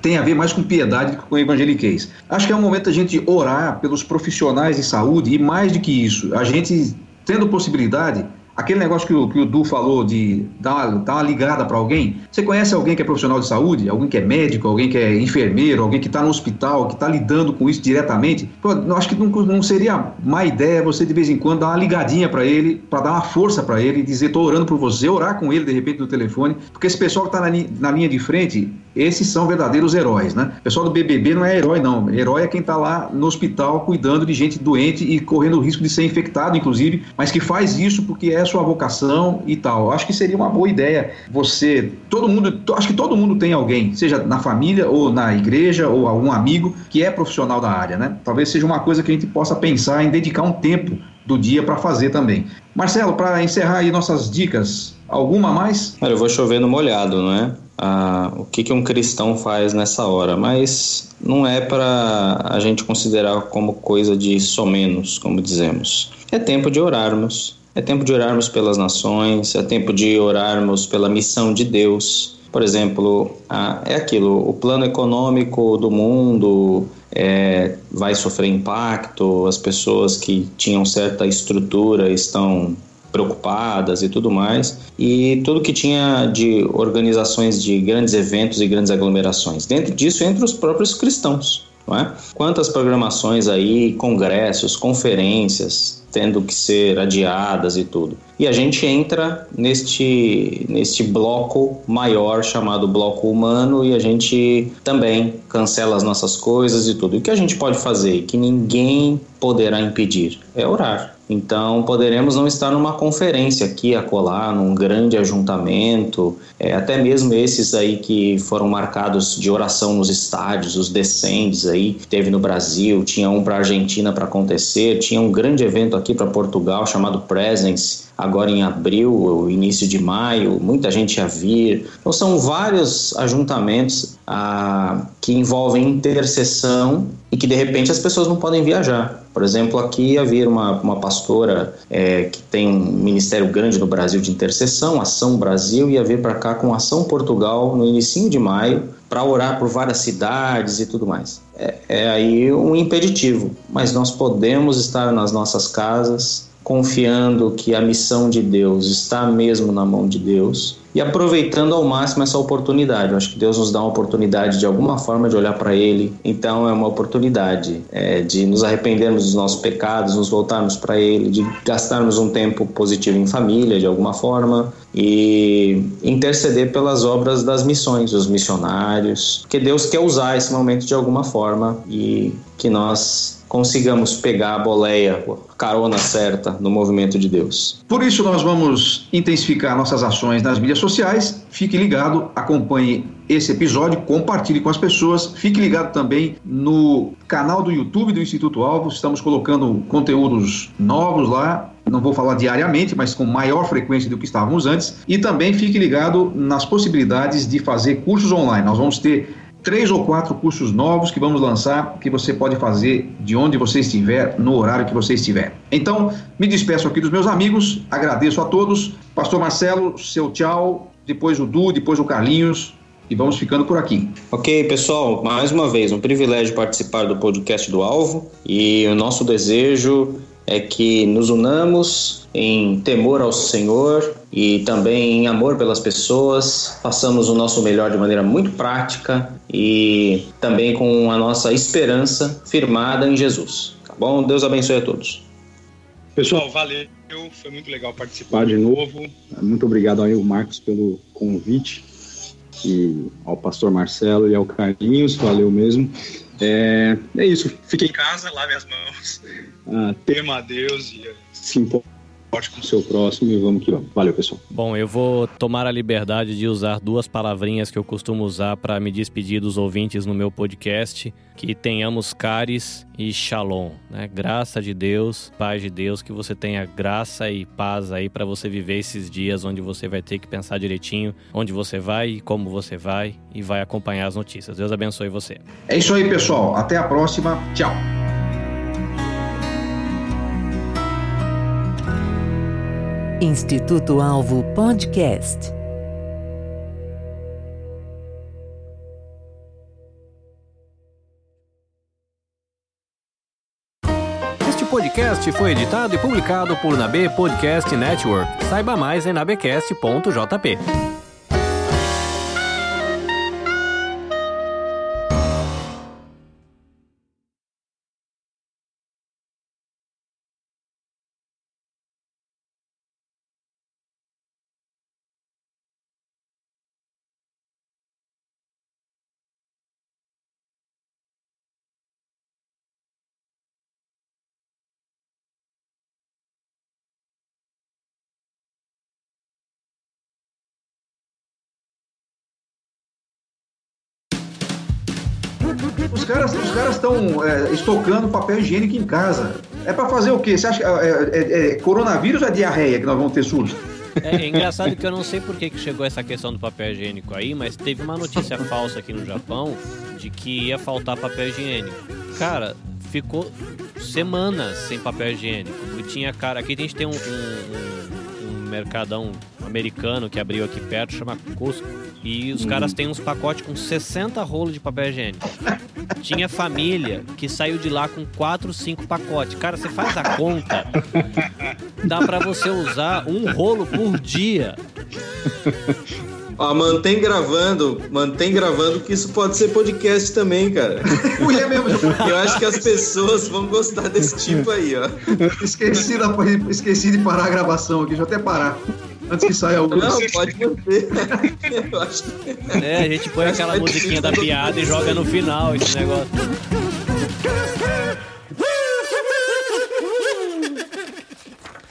[0.00, 2.10] tem a ver mais com piedade que com evangeliquez.
[2.28, 5.80] Acho que é um momento a gente orar pelos profissionais de saúde e mais do
[5.80, 6.94] que isso, a gente,
[7.26, 8.24] tendo possibilidade,
[8.60, 12.18] aquele negócio que o, que o Du falou de dar, dar uma ligada para alguém.
[12.30, 13.88] Você conhece alguém que é profissional de saúde?
[13.88, 14.68] Alguém que é médico?
[14.68, 15.82] Alguém que é enfermeiro?
[15.82, 16.86] Alguém que está no hospital?
[16.86, 18.48] Que está lidando com isso diretamente?
[18.62, 21.76] Eu acho que não, não seria má ideia você de vez em quando dar uma
[21.76, 25.38] ligadinha para ele, para dar uma força para ele dizer: estou orando por você, orar
[25.38, 28.18] com ele de repente no telefone, porque esse pessoal que está na, na linha de
[28.18, 30.52] frente, esses são verdadeiros heróis, né?
[30.58, 32.10] O pessoal do BBB não é herói, não.
[32.10, 35.82] Herói é quem está lá no hospital cuidando de gente doente e correndo o risco
[35.82, 39.92] de ser infectado, inclusive, mas que faz isso porque é sua vocação e tal.
[39.92, 43.94] Acho que seria uma boa ideia você, todo mundo, acho que todo mundo tem alguém,
[43.94, 48.16] seja na família ou na igreja ou algum amigo que é profissional da área, né?
[48.24, 51.62] Talvez seja uma coisa que a gente possa pensar em dedicar um tempo do dia
[51.62, 52.46] para fazer também.
[52.74, 55.96] Marcelo, para encerrar aí nossas dicas, alguma mais?
[56.00, 57.52] Eu vou chover no molhado, não é?
[57.76, 62.84] Ah, o que, que um cristão faz nessa hora, mas não é para a gente
[62.84, 66.10] considerar como coisa de somenos, como dizemos.
[66.30, 71.08] É tempo de orarmos, é tempo de orarmos pelas nações, é tempo de orarmos pela
[71.08, 72.38] missão de Deus.
[72.52, 73.30] Por exemplo,
[73.86, 80.84] é aquilo: o plano econômico do mundo é, vai sofrer impacto, as pessoas que tinham
[80.84, 82.76] certa estrutura estão
[83.10, 88.90] preocupadas e tudo mais, e tudo que tinha de organizações de grandes eventos e grandes
[88.90, 89.66] aglomerações.
[89.66, 91.68] Dentro disso, entre os próprios cristãos.
[91.86, 92.12] Não é?
[92.34, 98.16] Quantas programações aí, congressos, conferências, tendo que ser adiadas e tudo.
[98.38, 105.34] E a gente entra neste, neste bloco maior chamado bloco humano e a gente também
[105.48, 107.16] cancela as nossas coisas e tudo.
[107.16, 111.16] E o que a gente pode fazer, que ninguém poderá impedir, é orar.
[111.30, 117.72] Então, poderemos não estar numa conferência aqui, acolá, num grande ajuntamento, é, até mesmo esses
[117.72, 123.04] aí que foram marcados de oração nos estádios, os descendes aí, que teve no Brasil,
[123.04, 127.20] tinha um para a Argentina para acontecer, tinha um grande evento aqui para Portugal chamado
[127.20, 131.88] Presence, agora em abril, início de maio, muita gente ia vir.
[132.00, 138.36] Então, são vários ajuntamentos ah, que envolvem intercessão e que de repente as pessoas não
[138.36, 139.24] podem viajar.
[139.32, 143.86] Por exemplo, aqui ia vir uma, uma pastora é, que tem um ministério grande no
[143.86, 148.38] Brasil de intercessão, Ação Brasil, ia vir para cá com Ação Portugal no início de
[148.38, 151.40] maio para orar por várias cidades e tudo mais.
[151.56, 157.80] É, é aí um impeditivo, mas nós podemos estar nas nossas casas confiando que a
[157.80, 163.10] missão de Deus está mesmo na mão de Deus e aproveitando ao máximo essa oportunidade.
[163.10, 166.14] Eu acho que Deus nos dá uma oportunidade de alguma forma de olhar para Ele,
[166.24, 171.28] então é uma oportunidade é, de nos arrependermos dos nossos pecados, nos voltarmos para Ele,
[171.28, 177.64] de gastarmos um tempo positivo em família de alguma forma e interceder pelas obras das
[177.64, 183.39] missões, os missionários, porque Deus quer usar esse momento de alguma forma e que nós
[183.50, 187.84] consigamos pegar a boleia, a carona certa no movimento de Deus.
[187.88, 191.44] Por isso, nós vamos intensificar nossas ações nas mídias sociais.
[191.50, 195.32] Fique ligado, acompanhe esse episódio, compartilhe com as pessoas.
[195.34, 198.88] Fique ligado também no canal do YouTube do Instituto Alvo.
[198.88, 201.72] Estamos colocando conteúdos novos lá.
[201.90, 204.98] Não vou falar diariamente, mas com maior frequência do que estávamos antes.
[205.08, 208.64] E também fique ligado nas possibilidades de fazer cursos online.
[208.64, 213.10] Nós vamos ter três ou quatro cursos novos que vamos lançar que você pode fazer
[213.20, 215.54] de onde você estiver, no horário que você estiver.
[215.70, 218.94] Então, me despeço aqui dos meus amigos, agradeço a todos.
[219.14, 222.74] Pastor Marcelo, seu tchau, depois o Du, depois o Carlinhos.
[223.08, 224.08] E vamos ficando por aqui.
[224.30, 229.24] Ok, pessoal, mais uma vez, um privilégio participar do podcast do Alvo e o nosso
[229.24, 236.78] desejo é que nos unamos em temor ao Senhor e também em amor pelas pessoas,
[236.82, 243.08] façamos o nosso melhor de maneira muito prática e também com a nossa esperança firmada
[243.08, 243.76] em Jesus.
[243.86, 244.22] Tá bom?
[244.22, 245.24] Deus abençoe a todos.
[246.14, 246.86] Pessoal, valeu.
[247.32, 249.04] Foi muito legal participar de novo.
[249.42, 251.84] Muito obrigado aí, Marcos, pelo convite.
[252.64, 255.90] E ao pastor Marcelo e ao Carlinhos, valeu mesmo.
[256.40, 259.22] É, é isso, fique em casa, lave as mãos,
[259.68, 261.58] ah, tema a Deus e se
[262.30, 263.88] importe com o seu próximo e vamos que vamos.
[263.92, 264.40] Valeu, pessoal.
[264.48, 268.78] Bom, eu vou tomar a liberdade de usar duas palavrinhas que eu costumo usar para
[268.78, 274.08] me despedir dos ouvintes no meu podcast, que tenhamos caris e shalom, né?
[274.12, 278.48] Graça de Deus, paz de Deus, que você tenha graça e paz aí para você
[278.48, 282.48] viver esses dias onde você vai ter que pensar direitinho onde você vai e como
[282.48, 284.56] você vai e vai acompanhar as notícias.
[284.56, 285.38] Deus abençoe você.
[285.66, 286.54] É isso aí, pessoal.
[286.54, 287.38] Até a próxima.
[287.54, 287.72] Tchau.
[293.20, 295.60] Instituto Alvo Podcast.
[304.70, 308.44] podcast foi editado e publicado por Nabe Podcast Network.
[308.44, 310.99] Saiba mais em nabecast.jp.
[345.92, 349.36] Os caras os caras estão é, estocando papel higiênico em casa.
[349.64, 350.36] É para fazer o quê?
[350.36, 353.54] Você acha que é, é, é, coronavírus ou é diarreia que nós vamos ter surto?
[354.02, 356.72] É, é engraçado que eu não sei por que, que chegou essa questão do papel
[356.72, 359.56] higiênico aí, mas teve uma notícia falsa aqui no Japão
[359.98, 361.76] de que ia faltar papel higiênico.
[362.18, 362.56] Cara,
[362.90, 363.30] ficou
[363.78, 365.56] semanas sem papel higiênico.
[365.78, 367.79] E tinha cara, aqui a gente tem um, um, um
[368.50, 369.12] mercadão
[369.44, 371.66] americano que abriu aqui perto, chama Costco.
[372.02, 375.28] E os caras têm uns pacotes com 60 rolos de papel higiênico.
[376.02, 379.34] Tinha família que saiu de lá com 4, 5 pacotes.
[379.36, 380.66] Cara, você faz a conta.
[381.84, 384.56] Dá pra você usar um rolo por dia.
[386.40, 390.80] Ó, mantém gravando, mantém gravando que isso pode ser podcast também, cara.
[391.20, 391.68] Mulher mesmo.
[392.08, 394.88] Eu acho que as pessoas vão gostar desse tipo aí, ó.
[395.44, 396.16] Esqueci, da,
[396.48, 398.58] esqueci de parar a gravação aqui, deixa eu até parar.
[399.10, 399.68] Antes que saia o.
[399.68, 400.88] Não, pode manter.
[401.70, 402.64] Eu acho que...
[402.64, 406.08] É, a gente põe aquela musiquinha da piada e joga no final esse negócio.